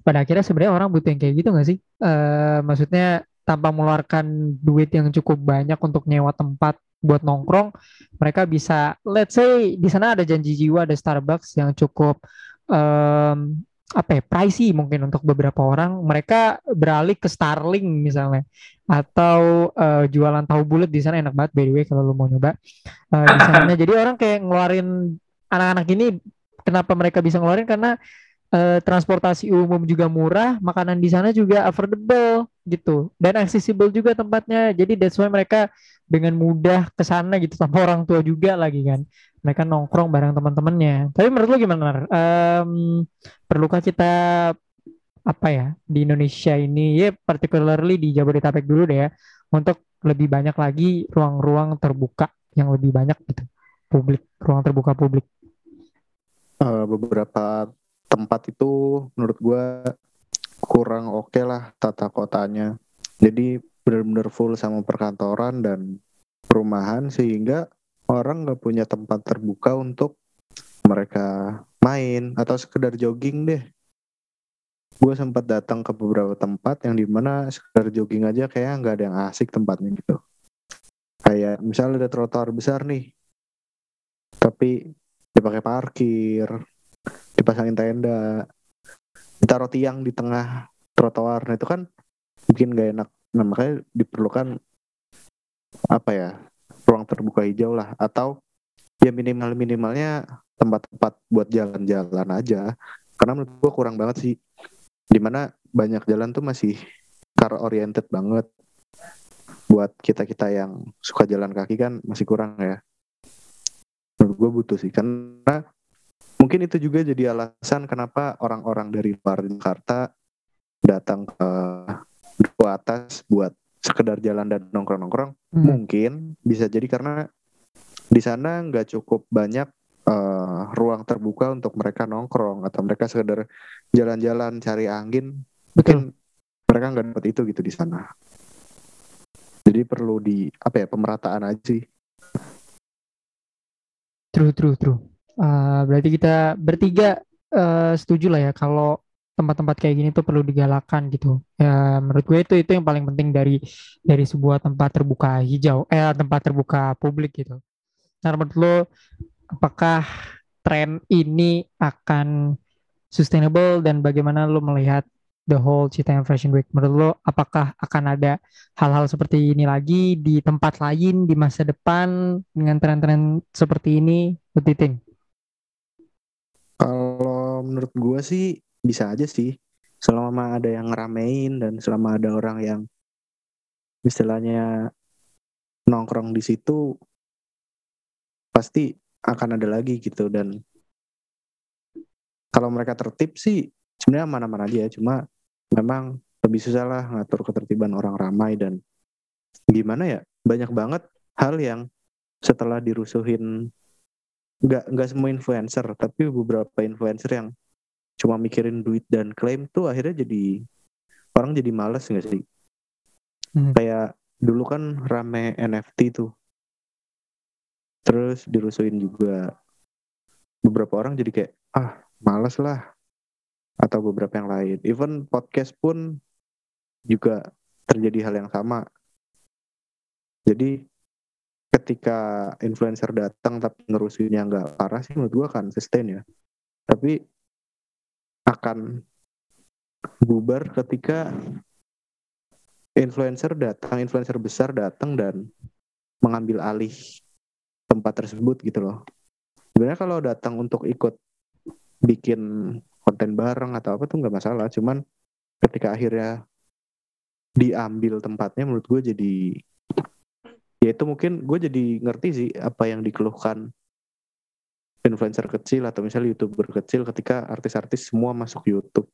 [0.05, 1.79] pada akhirnya sebenarnya orang butuh yang kayak gitu nggak sih?
[1.99, 7.77] Uh, maksudnya tanpa mengeluarkan duit yang cukup banyak untuk nyewa tempat buat nongkrong,
[8.17, 12.17] mereka bisa, let's say di sana ada janji jiwa, ada Starbucks yang cukup
[12.65, 13.61] um,
[13.93, 18.49] apa ya, pricey mungkin untuk beberapa orang, mereka beralih ke Starling misalnya,
[18.89, 22.25] atau uh, jualan tahu bulat di sana enak banget by the way kalau lo mau
[22.25, 22.57] nyoba
[23.13, 23.77] uh, di.
[23.85, 24.89] Jadi orang kayak ngeluarin
[25.53, 26.07] anak-anak ini,
[26.65, 28.01] kenapa mereka bisa ngeluarin karena
[28.55, 34.71] uh, transportasi umum juga murah, makanan di sana juga affordable gitu dan accessible juga tempatnya.
[34.71, 35.69] Jadi that's why mereka
[36.07, 39.03] dengan mudah ke sana gitu tanpa orang tua juga lagi kan.
[39.45, 41.13] Mereka nongkrong bareng teman-temannya.
[41.13, 42.09] Tapi menurut lu gimana?
[42.09, 43.05] Um,
[43.45, 44.13] perlukah kita
[45.25, 49.09] apa ya di Indonesia ini ya particularly di Jabodetabek dulu deh ya
[49.49, 53.49] untuk lebih banyak lagi ruang-ruang terbuka yang lebih banyak gitu
[53.89, 55.25] publik ruang terbuka publik
[56.61, 57.73] uh, beberapa
[58.15, 59.65] tempat itu menurut gue
[60.63, 62.79] kurang oke okay lah tata kotanya.
[63.19, 65.99] Jadi benar-benar full sama perkantoran dan
[66.47, 67.67] perumahan sehingga
[68.07, 70.15] orang nggak punya tempat terbuka untuk
[70.87, 73.63] mereka main atau sekedar jogging deh.
[74.95, 79.05] Gue sempat datang ke beberapa tempat yang di mana sekedar jogging aja kayak nggak ada
[79.11, 80.23] yang asik tempatnya gitu.
[81.25, 83.11] Kayak misalnya ada trotoar besar nih,
[84.39, 84.93] tapi
[85.35, 86.47] dipakai parkir
[87.35, 88.49] dipasangin tenda
[89.43, 91.45] ditaruh tiang di tengah trotoar.
[91.45, 91.85] Nah itu kan
[92.49, 93.09] bikin gak enak.
[93.35, 94.57] Nah makanya diperlukan
[95.91, 96.31] apa ya
[96.87, 97.93] ruang terbuka hijau lah.
[98.01, 98.41] Atau
[99.03, 100.25] ya minimal minimalnya
[100.57, 102.73] tempat-tempat buat jalan-jalan aja.
[103.19, 104.35] Karena menurut gua kurang banget sih.
[105.05, 106.79] Di mana banyak jalan tuh masih
[107.35, 108.49] car oriented banget.
[109.69, 112.79] Buat kita kita yang suka jalan kaki kan masih kurang ya.
[114.23, 114.95] Menurut gue butuh sih.
[114.95, 115.67] Karena
[116.45, 120.13] mungkin itu juga jadi alasan kenapa orang-orang dari luar Jakarta
[120.85, 121.49] datang ke
[122.37, 125.65] Duku Atas buat sekedar jalan dan nongkrong-nongkrong Hmm.
[125.65, 127.25] mungkin bisa jadi karena
[128.11, 129.71] di sana nggak cukup banyak
[130.05, 133.49] eh, ruang terbuka untuk mereka nongkrong atau mereka sekedar
[133.89, 135.41] jalan-jalan cari angin
[135.73, 135.81] Betul.
[135.81, 135.99] mungkin
[136.69, 138.05] mereka nggak dapat itu gitu di sana
[139.65, 141.81] jadi perlu di apa ya pemerataan aja sih
[144.35, 145.14] True, true, true.
[145.35, 147.19] Uh, berarti kita bertiga
[147.51, 149.03] uh, setuju lah ya kalau
[149.35, 151.43] tempat-tempat kayak gini tuh perlu digalakan gitu.
[151.59, 153.59] Ya, menurut gue itu itu yang paling penting dari
[154.07, 157.59] dari sebuah tempat terbuka hijau, eh tempat terbuka publik gitu.
[158.23, 158.77] Nah, menurut lo
[159.51, 160.07] apakah
[160.65, 162.57] tren ini akan
[163.11, 165.03] sustainable dan bagaimana lo melihat
[165.51, 166.71] the whole Citayam Fashion Week?
[166.71, 168.39] Menurut lo apakah akan ada
[168.79, 174.33] hal-hal seperti ini lagi di tempat lain di masa depan dengan tren-tren seperti ini?
[174.55, 175.14] What?
[177.65, 179.57] Menurut gua sih bisa aja sih.
[179.97, 182.81] Selama ada yang ngeramein dan selama ada orang yang
[184.05, 184.93] istilahnya
[185.89, 186.93] nongkrong di situ
[188.53, 188.93] pasti
[189.25, 190.29] akan ada lagi gitu.
[190.29, 190.61] Dan
[192.53, 194.89] kalau mereka tertib sih sebenarnya aman-aman aja ya.
[194.93, 195.25] Cuma
[195.73, 198.85] memang lebih susah lah ngatur ketertiban orang ramai dan
[199.65, 201.03] gimana ya banyak banget
[201.41, 201.89] hal yang
[202.45, 203.73] setelah dirusuhin
[204.65, 207.49] nggak nggak semua influencer tapi beberapa influencer yang
[208.17, 210.65] cuma mikirin duit dan klaim tuh akhirnya jadi
[211.37, 212.43] orang jadi males nggak sih?
[213.55, 213.71] Hmm.
[213.71, 216.31] kayak dulu kan rame NFT tuh.
[218.03, 219.55] Terus dirusuhin juga.
[220.65, 222.83] Beberapa orang jadi kayak ah males lah.
[223.79, 224.79] Atau beberapa yang lain.
[224.83, 226.19] Even podcast pun
[227.07, 227.47] juga
[227.87, 228.87] terjadi hal yang sama.
[230.45, 230.85] Jadi
[231.85, 236.21] ketika influencer datang tapi ngerusuhinnya nggak parah sih menurut gua akan sustain ya.
[236.89, 237.21] Tapi
[238.49, 239.05] akan
[240.25, 241.29] bubar ketika
[242.97, 245.45] influencer datang influencer besar datang dan
[246.25, 246.97] mengambil alih
[247.85, 249.05] tempat tersebut gitu loh.
[249.77, 251.21] Sebenarnya kalau datang untuk ikut
[252.01, 252.41] bikin
[253.05, 255.05] konten bareng atau apa tuh nggak masalah cuman
[255.61, 256.49] ketika akhirnya
[257.53, 259.35] diambil tempatnya menurut gue jadi
[260.85, 263.73] ya itu mungkin gue jadi ngerti sih apa yang dikeluhkan
[265.05, 269.09] influencer kecil atau misalnya youtuber kecil ketika artis-artis semua masuk YouTube.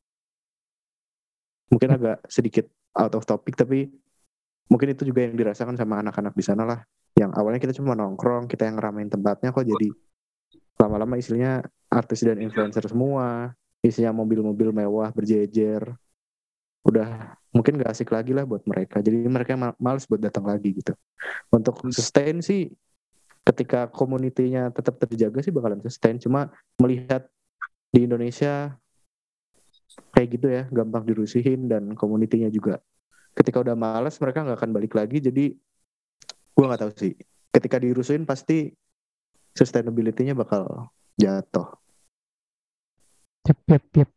[1.70, 2.66] Mungkin agak sedikit
[2.98, 3.87] out of topic tapi
[4.66, 6.80] mungkin itu juga yang dirasakan sama anak-anak di sana lah.
[7.14, 9.90] Yang awalnya kita cuma nongkrong kita yang ngeramein tempatnya kok jadi
[10.78, 13.54] lama-lama isinya artis dan influencer semua.
[13.83, 15.94] Isinya mobil-mobil mewah berjejer.
[16.87, 19.02] Udah mungkin gak asik lagi lah buat mereka.
[19.02, 20.94] Jadi mereka ma- males buat datang lagi gitu.
[21.50, 22.70] Untuk sustain sih
[23.42, 26.16] ketika komunitinya tetap terjaga sih bakalan sustain.
[26.22, 27.26] Cuma melihat
[27.90, 28.78] di Indonesia
[30.14, 32.78] kayak gitu ya gampang dirusihin dan komunitinya juga.
[33.34, 35.18] Ketika udah males mereka nggak akan balik lagi.
[35.18, 35.54] Jadi
[36.54, 37.12] gua nggak tahu sih.
[37.50, 38.70] Ketika dirusuhin pasti
[39.58, 41.74] sustainability-nya bakal jatuh.
[43.50, 44.10] Yep, yep, yep.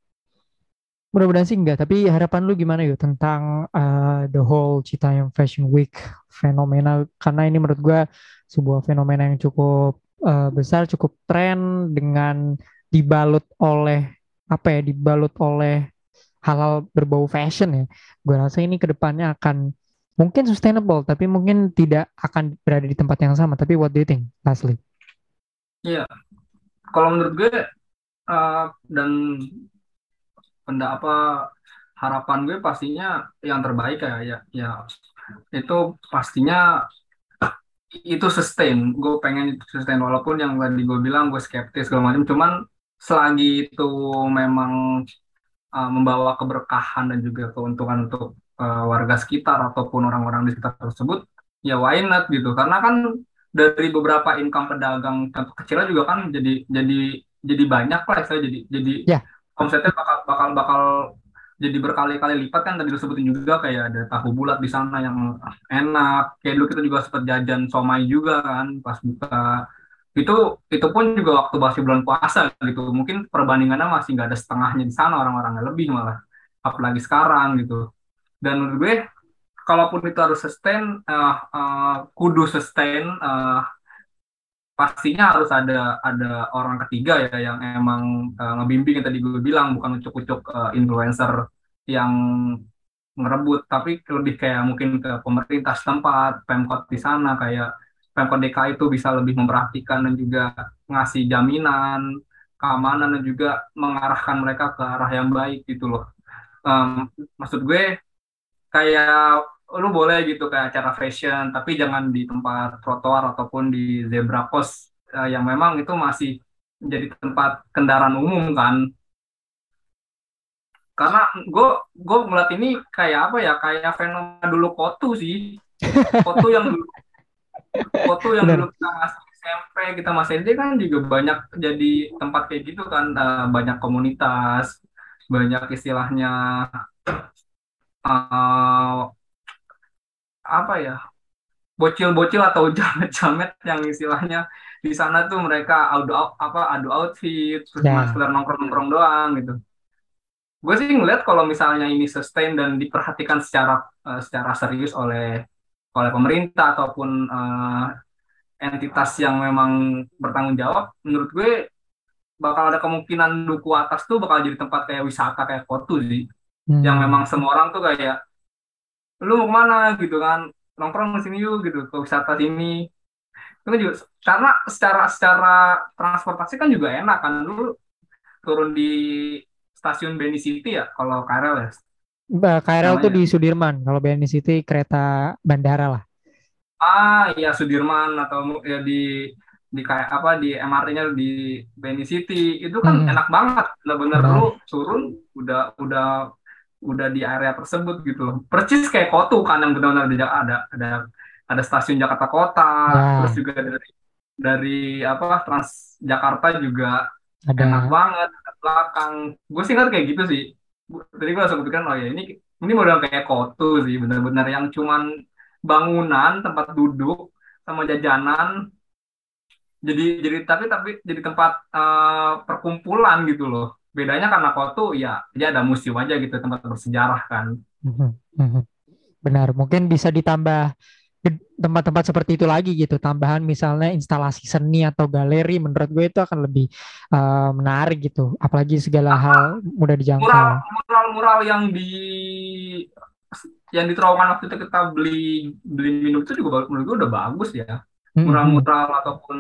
[1.14, 5.94] Mudah-mudahan sih enggak, tapi harapan lu gimana yuk tentang uh, the whole Citayam Fashion Week
[6.26, 8.10] fenomena karena ini menurut gua
[8.50, 12.58] sebuah fenomena yang cukup uh, besar, cukup tren dengan
[12.90, 14.10] dibalut oleh
[14.50, 15.94] apa ya, dibalut oleh
[16.42, 17.86] hal-hal berbau fashion ya.
[18.26, 19.70] Gua rasa ini ke depannya akan
[20.18, 23.54] mungkin sustainable, tapi mungkin tidak akan berada di tempat yang sama.
[23.54, 24.82] Tapi what do you think, Leslie?
[25.86, 26.10] Iya,
[26.94, 27.54] kalau menurut gue
[28.30, 29.10] eh, dan
[30.66, 31.14] pendak apa
[32.02, 33.08] harapan gue pastinya
[33.50, 34.70] yang terbaik ya ya ya.
[35.54, 36.84] Itu pastinya
[38.14, 38.78] itu sustain.
[38.98, 40.00] Gue pengen itu sustain.
[40.02, 42.24] Walaupun yang tadi gue bilang gue skeptis segala macam.
[42.26, 42.52] Cuman
[42.98, 43.90] selagi itu
[44.40, 45.04] memang
[45.76, 51.28] uh, membawa keberkahan dan juga keuntungan untuk uh, warga sekitar ataupun orang-orang di sekitar tersebut
[51.62, 52.52] ya why not gitu.
[52.58, 52.96] Karena kan
[53.54, 57.00] dari beberapa income pedagang kecilnya juga kan jadi jadi
[57.46, 59.20] jadi banyak lah saya jadi jadi Ya.
[59.60, 60.82] Omsetnya bakal bakal bakal
[61.64, 65.40] jadi berkali-kali lipat kan tadi disebutin juga kayak ada tahu bulat di sana yang
[65.72, 66.42] enak.
[66.44, 69.70] Kayak dulu kita juga sempat jajan somai juga kan pas buka.
[70.14, 72.92] Itu itu pun juga waktu masih bulan puasa gitu.
[72.92, 76.20] Mungkin perbandingannya masih nggak ada setengahnya di sana orang-orangnya lebih malah.
[76.66, 77.94] Apalagi sekarang gitu.
[78.44, 78.94] Dan menurut gue
[79.64, 83.64] kalaupun itu harus sustain uh, uh, kudu sustain uh,
[84.74, 89.78] pastinya harus ada ada orang ketiga ya yang emang uh, ngebimbing yang tadi gue bilang
[89.78, 91.50] bukan ucuk-ucuk uh, influencer
[91.86, 92.14] yang
[93.14, 97.70] ngerebut tapi lebih kayak mungkin ke pemerintah setempat pemkot di sana kayak
[98.14, 100.54] Pemkot DKI itu bisa lebih memperhatikan dan juga
[100.86, 102.22] ngasih jaminan
[102.62, 106.06] keamanan dan juga mengarahkan mereka ke arah yang baik gitu loh.
[106.62, 107.10] Um,
[107.42, 107.98] maksud gue
[108.70, 109.44] kayak
[109.82, 111.54] lu boleh gitu kayak acara fashion.
[111.56, 116.32] Tapi jangan di tempat trotoar ataupun di zebra cross uh, yang memang itu masih
[116.82, 118.76] menjadi tempat kendaraan umum kan.
[120.94, 125.58] Karena gue gue ngeliat ini kayak apa ya kayak fenomena dulu kotu sih.
[126.26, 126.86] Kotu yang dulu
[128.08, 128.70] foto yang Bener.
[128.70, 133.06] dulu kita masih SMP kita masih SD kan juga banyak jadi tempat kayak gitu kan.
[133.18, 134.78] Eh, banyak komunitas
[135.32, 136.30] banyak istilahnya
[138.06, 139.02] eh,
[140.46, 140.96] apa ya
[141.80, 144.40] bocil-bocil atau jamet-jamet yang istilahnya
[144.86, 149.54] di sana tuh mereka adu apa adu outfit terus cuma sekedar nongkrong-nongkrong doang gitu.
[150.64, 155.44] Gue sih ngeliat kalau misalnya ini sustain dan diperhatikan secara eh, secara serius oleh
[155.98, 157.86] oleh pemerintah ataupun eh,
[158.64, 159.72] entitas yang memang
[160.22, 161.52] bertanggung jawab, menurut gue
[162.40, 166.24] bakal ada kemungkinan duku atas tuh bakal jadi tempat kayak wisata kayak Kotu sih,
[166.64, 166.80] Hmm.
[166.80, 168.24] yang memang semua orang tuh kayak
[169.28, 170.40] lu mau ke mana gitu kan
[170.80, 172.90] nongkrong di sini yuk gitu ke wisata sini
[173.62, 173.94] itu kan juga
[174.28, 175.54] karena secara secara
[175.98, 177.74] transportasi kan juga enak kan lu
[178.46, 178.90] turun di
[179.80, 181.72] stasiun Beni City ya kalau KRL ya
[182.66, 186.04] KRL tuh di Sudirman, kalau BNI City kereta bandara lah.
[186.82, 188.94] Ah, ya Sudirman atau ya di
[189.74, 191.24] di kayak apa di MRT-nya di
[191.82, 193.10] Beni City itu kan Hmm.
[193.12, 193.66] enak banget.
[193.84, 195.02] Bener-bener lu turun
[195.40, 196.06] udah udah
[196.92, 198.36] udah di area tersebut gitu loh.
[198.52, 200.06] Percis kayak Kotu kan yang benar-benar
[200.42, 200.88] ada ada
[201.52, 202.62] ada stasiun Jakarta Kota,
[202.94, 203.04] Ya.
[203.20, 203.90] terus juga dari
[204.46, 204.78] dari
[205.12, 205.70] apa Trans
[206.12, 206.86] Jakarta juga
[207.48, 209.14] Ada enak banget ke belakang.
[209.54, 210.42] Gue sih ingat kayak gitu sih.
[211.20, 212.22] Tadi gue langsung kepikiran oh ya ini
[212.64, 215.02] ini model kayak Kotu sih benar-benar yang cuman
[215.64, 217.32] bangunan tempat duduk
[217.66, 218.68] sama jajanan
[219.88, 225.54] jadi jadi tapi tapi jadi tempat eh, perkumpulan gitu loh bedanya karena Kotu ya dia
[225.54, 228.62] ada museum aja gitu tempat bersejarah kan Mhm, mhm.
[229.24, 230.76] Benar, mungkin bisa ditambah
[231.56, 233.00] tempat-tempat seperti itu lagi gitu.
[233.00, 236.68] Tambahan misalnya instalasi seni atau galeri, menurut gue itu akan lebih
[237.16, 238.36] uh, menarik gitu.
[238.36, 240.28] Apalagi segala hal mudah dijangkau.
[240.28, 241.90] mural mural mural yang di
[243.74, 245.22] yang di terowongan waktu itu kita beli
[245.64, 247.82] beli minum itu juga menurut gue udah bagus ya
[248.14, 248.30] Mhm.
[248.30, 249.38] mural-mural ataupun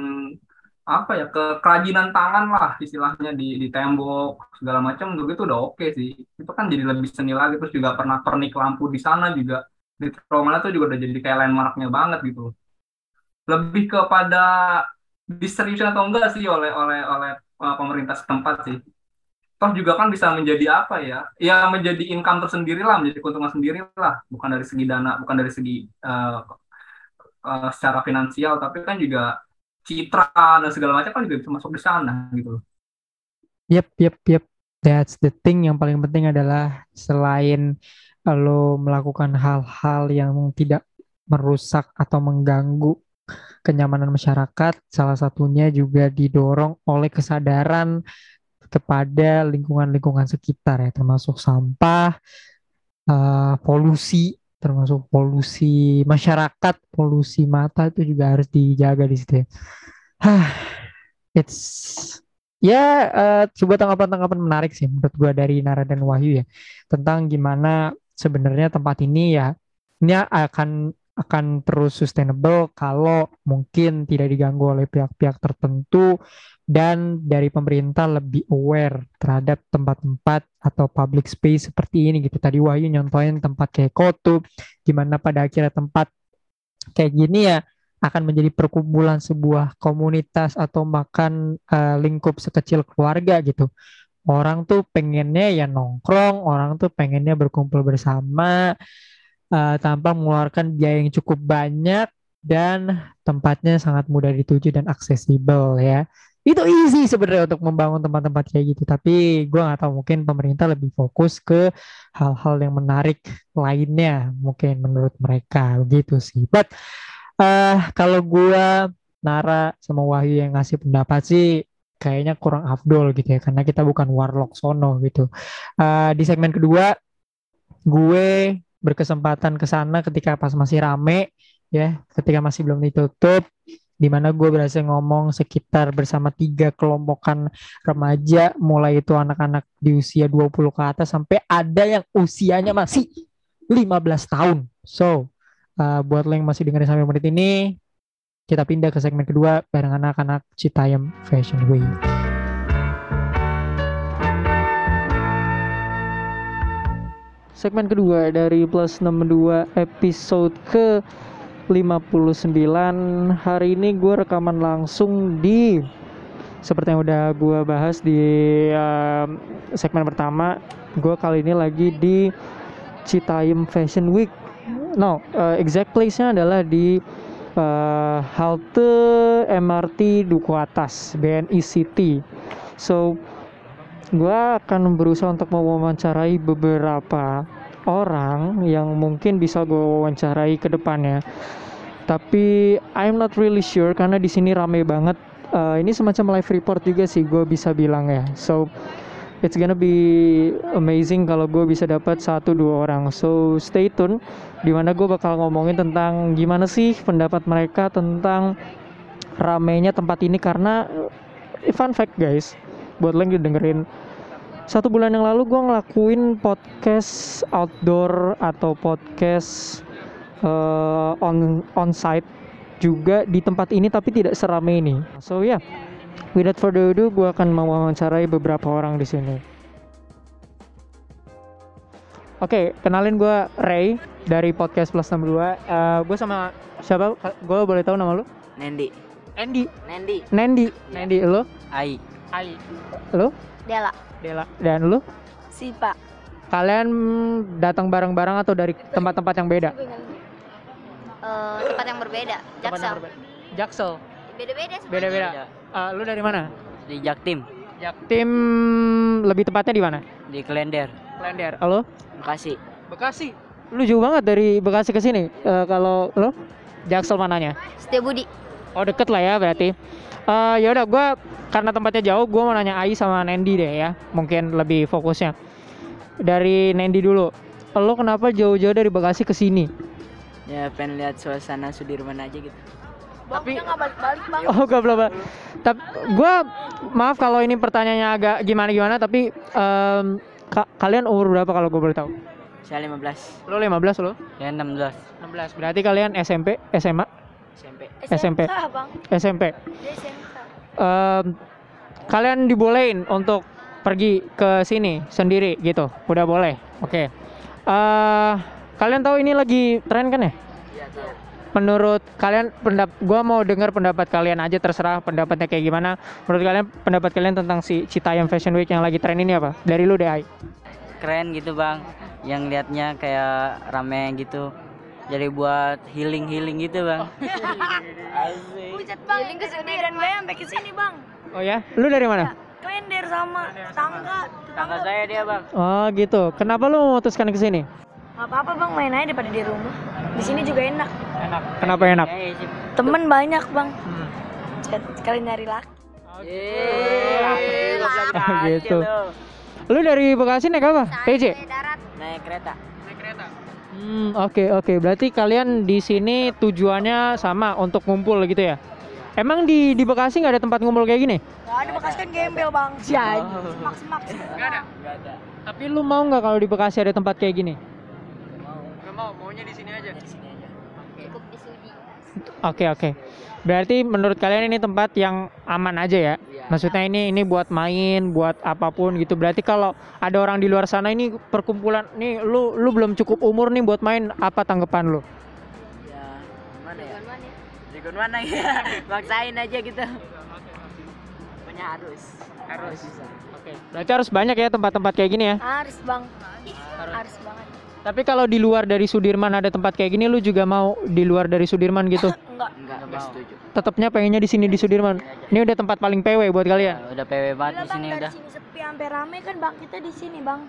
[0.83, 5.15] apa ya ke kerajinan tangan lah istilahnya di di tembok segala macam.
[5.15, 6.09] Itu udah oke sih.
[6.41, 7.55] Itu kan jadi lebih seni lagi.
[7.59, 9.63] Terus juga pernah pernik lampu di sana juga.
[10.01, 12.51] Di terowongan itu juga udah jadi kayak landmarknya banget gitu
[13.47, 14.43] lebih kepada
[15.27, 18.77] diseriusin atau enggak sih oleh oleh oleh uh, pemerintah setempat sih.
[19.59, 21.19] Toh juga kan bisa menjadi apa ya?
[21.39, 24.23] Ya menjadi income tersendiri lah menjadi keuntungan sendiri lah.
[24.27, 26.39] Bukan dari segi dana bukan dari segi uh,
[27.47, 28.59] uh, secara finansial.
[28.59, 29.39] Tapi kan juga
[29.83, 32.63] citra dan segala macam kan juga bisa masuk di sana gitu loh
[33.71, 34.43] Yep, yep, yep.
[34.83, 37.79] That's the thing yang paling penting adalah selain
[38.23, 40.83] lo melakukan hal-hal yang tidak
[41.27, 42.99] merusak atau mengganggu
[43.63, 48.03] kenyamanan masyarakat, salah satunya juga didorong oleh kesadaran
[48.67, 52.19] kepada lingkungan-lingkungan sekitar ya, termasuk sampah,
[53.07, 55.65] eh, polusi, termasuk polusi
[56.13, 59.45] masyarakat, polusi mata itu juga harus dijaga di situ ya.
[60.23, 60.47] Hah,
[61.37, 61.57] it's
[62.63, 62.79] ya
[63.11, 66.45] eh, sebuah tanggapan-tanggapan menarik sih menurut gua dari Nara dan Wahyu ya
[66.87, 69.51] tentang gimana sebenarnya tempat ini ya
[69.99, 76.17] ini akan akan terus sustainable kalau mungkin tidak diganggu oleh pihak-pihak tertentu
[76.63, 82.39] dan dari pemerintah lebih aware terhadap tempat-tempat atau public space seperti ini gitu.
[82.39, 84.39] Tadi Wahyu nyontohin tempat kayak Kotu,
[84.87, 86.07] gimana pada akhirnya tempat
[86.95, 87.59] kayak gini ya
[88.03, 93.71] akan menjadi perkumpulan sebuah komunitas atau makan eh, lingkup sekecil keluarga gitu.
[94.23, 98.75] Orang tuh pengennya ya nongkrong, orang tuh pengennya berkumpul bersama
[99.51, 102.07] eh, tanpa mengeluarkan biaya yang cukup banyak
[102.43, 106.07] dan tempatnya sangat mudah dituju dan aksesibel ya.
[106.43, 108.83] Itu easy sebenarnya untuk membangun tempat-tempat kayak gitu.
[108.83, 109.13] Tapi
[109.47, 111.71] gua nggak tahu mungkin pemerintah lebih fokus ke
[112.15, 113.19] hal-hal yang menarik
[113.55, 116.43] lainnya mungkin menurut mereka begitu sih.
[116.51, 116.67] But
[117.39, 118.91] eh kalau gua
[119.23, 121.63] Nara sama Wahyu yang ngasih pendapat sih
[121.95, 125.31] kayaknya kurang afdol gitu ya karena kita bukan warlock sono gitu.
[125.79, 126.91] Eh, di segmen kedua
[127.87, 131.31] gue berkesempatan ke sana ketika pas masih rame
[131.71, 133.47] ya, ketika masih belum ditutup
[134.03, 137.47] di mana gue berhasil ngomong sekitar bersama tiga kelompokan
[137.87, 143.07] remaja mulai itu anak-anak di usia 20 ke atas sampai ada yang usianya masih
[143.71, 144.67] 15 tahun.
[144.83, 145.31] So,
[145.79, 147.79] uh, buat lo yang masih dengerin sampai menit ini,
[148.43, 151.87] kita pindah ke segmen kedua bareng anak-anak Citayam Fashion Week.
[157.55, 160.99] Segmen kedua dari Plus 62 episode ke
[161.69, 162.51] 59
[163.39, 165.79] Hari ini gue rekaman langsung di
[166.63, 168.19] Seperti yang udah gue bahas di
[168.71, 169.39] um,
[169.75, 170.59] segmen pertama
[170.93, 172.29] Gue kali ini lagi di
[173.03, 174.29] Citayam Fashion Week.
[174.93, 177.01] No, uh, exact place-nya adalah di
[177.57, 178.93] uh, halte
[179.49, 182.21] MRT Duku Atas BNI City.
[182.77, 183.17] So,
[184.13, 187.41] gue akan berusaha untuk mewawancarai beberapa
[187.89, 191.19] orang yang mungkin bisa gue wawancarai ke depannya.
[192.03, 195.15] Tapi I'm not really sure karena di sini rame banget.
[195.53, 198.27] Eh, ini semacam live report juga sih gue bisa bilang ya.
[198.35, 198.67] So
[199.45, 203.07] it's gonna be amazing kalau gue bisa dapat satu dua orang.
[203.13, 204.19] So stay tune.
[204.67, 208.59] Di mana gue bakal ngomongin tentang gimana sih pendapat mereka tentang
[209.39, 210.85] ramenya tempat ini karena
[211.63, 212.53] eh, fun fact guys
[213.01, 213.83] buat lo dengerin
[214.63, 219.83] satu bulan yang lalu gue ngelakuin podcast outdoor atau podcast
[220.39, 222.23] eh, on on site
[222.79, 224.95] juga di tempat ini tapi tidak serame ini.
[225.19, 225.59] So ya, yeah,
[226.35, 229.35] without further ado, gue akan mewawancarai beberapa orang di sini.
[232.43, 233.95] Oke, kenalin gue Ray
[234.27, 235.59] dari podcast Plus 62.
[235.63, 236.51] Eh gue sama
[236.83, 237.15] siapa?
[237.43, 238.23] Gue boleh tahu nama lu?
[238.59, 238.91] Nendi.
[239.33, 239.63] Andy.
[239.87, 240.17] Nendi.
[240.29, 240.65] Nendi.
[240.91, 241.47] Nendi, lo?
[241.71, 241.97] Ai.
[242.29, 242.53] Ai.
[243.15, 243.31] Lo?
[243.63, 243.89] Dela,
[244.23, 244.47] Dela.
[244.55, 245.03] Dan lo?
[245.51, 245.91] Sipa.
[246.47, 246.87] Kalian
[247.59, 249.69] datang bareng-bareng atau dari tempat-tempat yang beda?
[249.75, 252.37] Eh, tempat yang berbeda.
[252.39, 252.93] Tempat yang Jaksel.
[252.95, 253.15] berbeda.
[253.59, 253.91] Jaksel.
[254.39, 254.77] Beda-beda.
[254.87, 255.27] Beda-beda.
[255.51, 256.47] Eh, lu dari mana?
[256.87, 257.43] Di Jaktim.
[257.83, 258.29] Jaktim
[259.27, 259.99] lebih tepatnya di mana?
[260.31, 260.87] Di Klender.
[261.19, 261.59] Klender.
[261.59, 261.83] Halo?
[262.23, 262.55] Bekasi.
[262.87, 263.35] Bekasi.
[263.73, 265.27] Lu jauh banget dari Bekasi ke sini.
[265.27, 266.31] Eh, kalau lu
[266.87, 267.59] Jaksel mananya?
[267.75, 268.23] Setiabudi.
[268.73, 269.71] Oh deket lah ya berarti.
[270.23, 271.05] Eh ya udah gue
[271.49, 273.89] karena tempatnya jauh gue mau nanya Ai sama Nendi deh ya.
[274.11, 275.33] Mungkin lebih fokusnya.
[276.17, 277.29] Dari Nendi dulu.
[277.73, 279.65] Lo kenapa jauh-jauh dari Bekasi ke sini?
[280.45, 282.53] Ya pengen lihat suasana Sudirman aja gitu.
[283.23, 284.41] Tapi- nggak balik-balik bang.
[284.45, 284.99] Oh gak belum.
[285.63, 285.79] Tapi
[286.13, 286.33] gue
[286.91, 290.05] maaf kalau ini pertanyaannya agak gimana-gimana tapi em,
[290.51, 292.09] ka- kalian umur berapa kalau gue boleh tahu?
[292.61, 293.47] Saya 15.
[293.47, 294.11] Lo 15 lo?
[294.37, 294.91] Ya 16.
[295.23, 295.57] 16.
[295.57, 297.07] Berarti kalian SMP, SMA,
[297.53, 297.81] SMP.
[298.09, 298.39] SMP.
[298.49, 298.87] bang.
[299.13, 299.43] SMP.
[299.53, 300.35] Dia SMK.
[300.73, 301.25] Em,
[302.09, 303.45] kalian dibolehin untuk
[303.85, 305.91] pergi ke sini sendiri gitu.
[306.09, 306.55] Udah boleh.
[306.81, 307.11] Oke.
[307.63, 308.33] Eh
[308.79, 310.31] kalian tahu ini lagi tren kan ya?
[310.73, 311.11] Iya tahu.
[311.53, 316.01] Menurut kalian pendap gua mau dengar pendapat kalian aja terserah pendapatnya kayak gimana.
[316.25, 319.53] Menurut kalian pendapat kalian tentang si Citayam Fashion Week yang lagi tren ini apa?
[319.61, 320.25] Dari lu deh, Ai.
[320.97, 321.77] Keren gitu bang.
[322.25, 324.49] Yang liatnya kayak rame gitu.
[325.11, 327.03] Jadi buat healing-healing gitu bang.
[328.13, 328.69] Asik.
[328.71, 330.93] Buset bang, yang ke sini dan gue sampai ke sini bang.
[331.35, 331.57] Oh ya?
[331.75, 332.31] Lu dari mana?
[332.63, 334.19] Klender sama tetangga.
[334.53, 335.43] Tangga saya dia bang.
[335.51, 336.31] Oh gitu.
[336.39, 337.61] Kenapa lu memutuskan ke sini?
[338.13, 339.73] Gak apa-apa bang, main aja daripada di rumah.
[340.15, 340.89] Di sini juga enak.
[341.19, 341.41] Enak.
[341.59, 342.07] Kenapa enak?
[342.07, 342.49] Eh, sip.
[342.79, 343.69] Temen banyak bang.
[343.73, 344.07] Hmm.
[344.95, 345.71] Sekali nyari laki.
[346.23, 348.79] Yeay, goblok Ah, aja gitu.
[349.67, 349.79] lu.
[349.83, 350.83] Dari Bekasi naik apa?
[350.87, 351.79] Darat.
[351.99, 352.53] Naik kereta.
[353.83, 354.73] Hmm, oke oke.
[354.79, 358.55] Berarti kalian di sini tujuannya sama untuk ngumpul gitu ya?
[359.19, 361.17] Emang di di Bekasi nggak ada tempat ngumpul kayak gini?
[361.19, 362.71] Gak ada bekas kan gembel bang.
[362.79, 363.19] Sial.
[363.59, 364.09] Maks maks.
[364.15, 364.61] Gak ada.
[364.63, 365.13] Enggak ada.
[365.43, 367.53] Tapi lu mau nggak kalau di Bekasi ada tempat kayak gini?
[368.39, 368.63] Mau.
[368.87, 369.91] Gak mau, maunya di sini aja.
[369.91, 370.47] Di sini aja.
[371.03, 371.69] Cukup di sudi.
[372.39, 372.89] Oke oke.
[373.43, 376.15] Berarti menurut kalian ini tempat yang aman aja ya?
[376.53, 379.17] Maksudnya ini ini buat main, buat apa pun gitu.
[379.17, 383.49] Berarti kalau ada orang di luar sana ini perkumpulan, nih lu lu belum cukup umur
[383.49, 385.01] nih buat main, apa tanggapan lu?
[385.89, 386.21] Ya,
[386.61, 386.97] gimana ya?
[387.73, 388.17] Tujuan mana?
[388.21, 388.45] Ya?
[388.93, 389.81] Maksain aja gitu.
[391.41, 392.01] Punya harus.
[392.45, 392.79] Harus.
[393.33, 393.51] Oke.
[393.73, 395.35] Berarti harus banyak ya tempat-tempat kayak gini ya.
[395.41, 396.05] Harus bang.
[396.77, 397.52] Harus banget.
[397.83, 401.27] Tapi kalau di luar dari Sudirman ada tempat kayak gini, lu juga mau di luar
[401.27, 402.07] dari Sudirman gitu?
[402.33, 402.49] Enggak.
[402.55, 403.33] Enggak, enggak setuju.
[403.53, 405.03] Tetapnya pengennya di sini di Sudirman.
[405.29, 406.75] Ini udah tempat paling PW buat kalian.
[406.79, 408.11] Ya, udah PW banget di sini udah.
[408.11, 409.53] sini sepi sampai rame kan bang.
[409.59, 410.39] Kita di sini bang.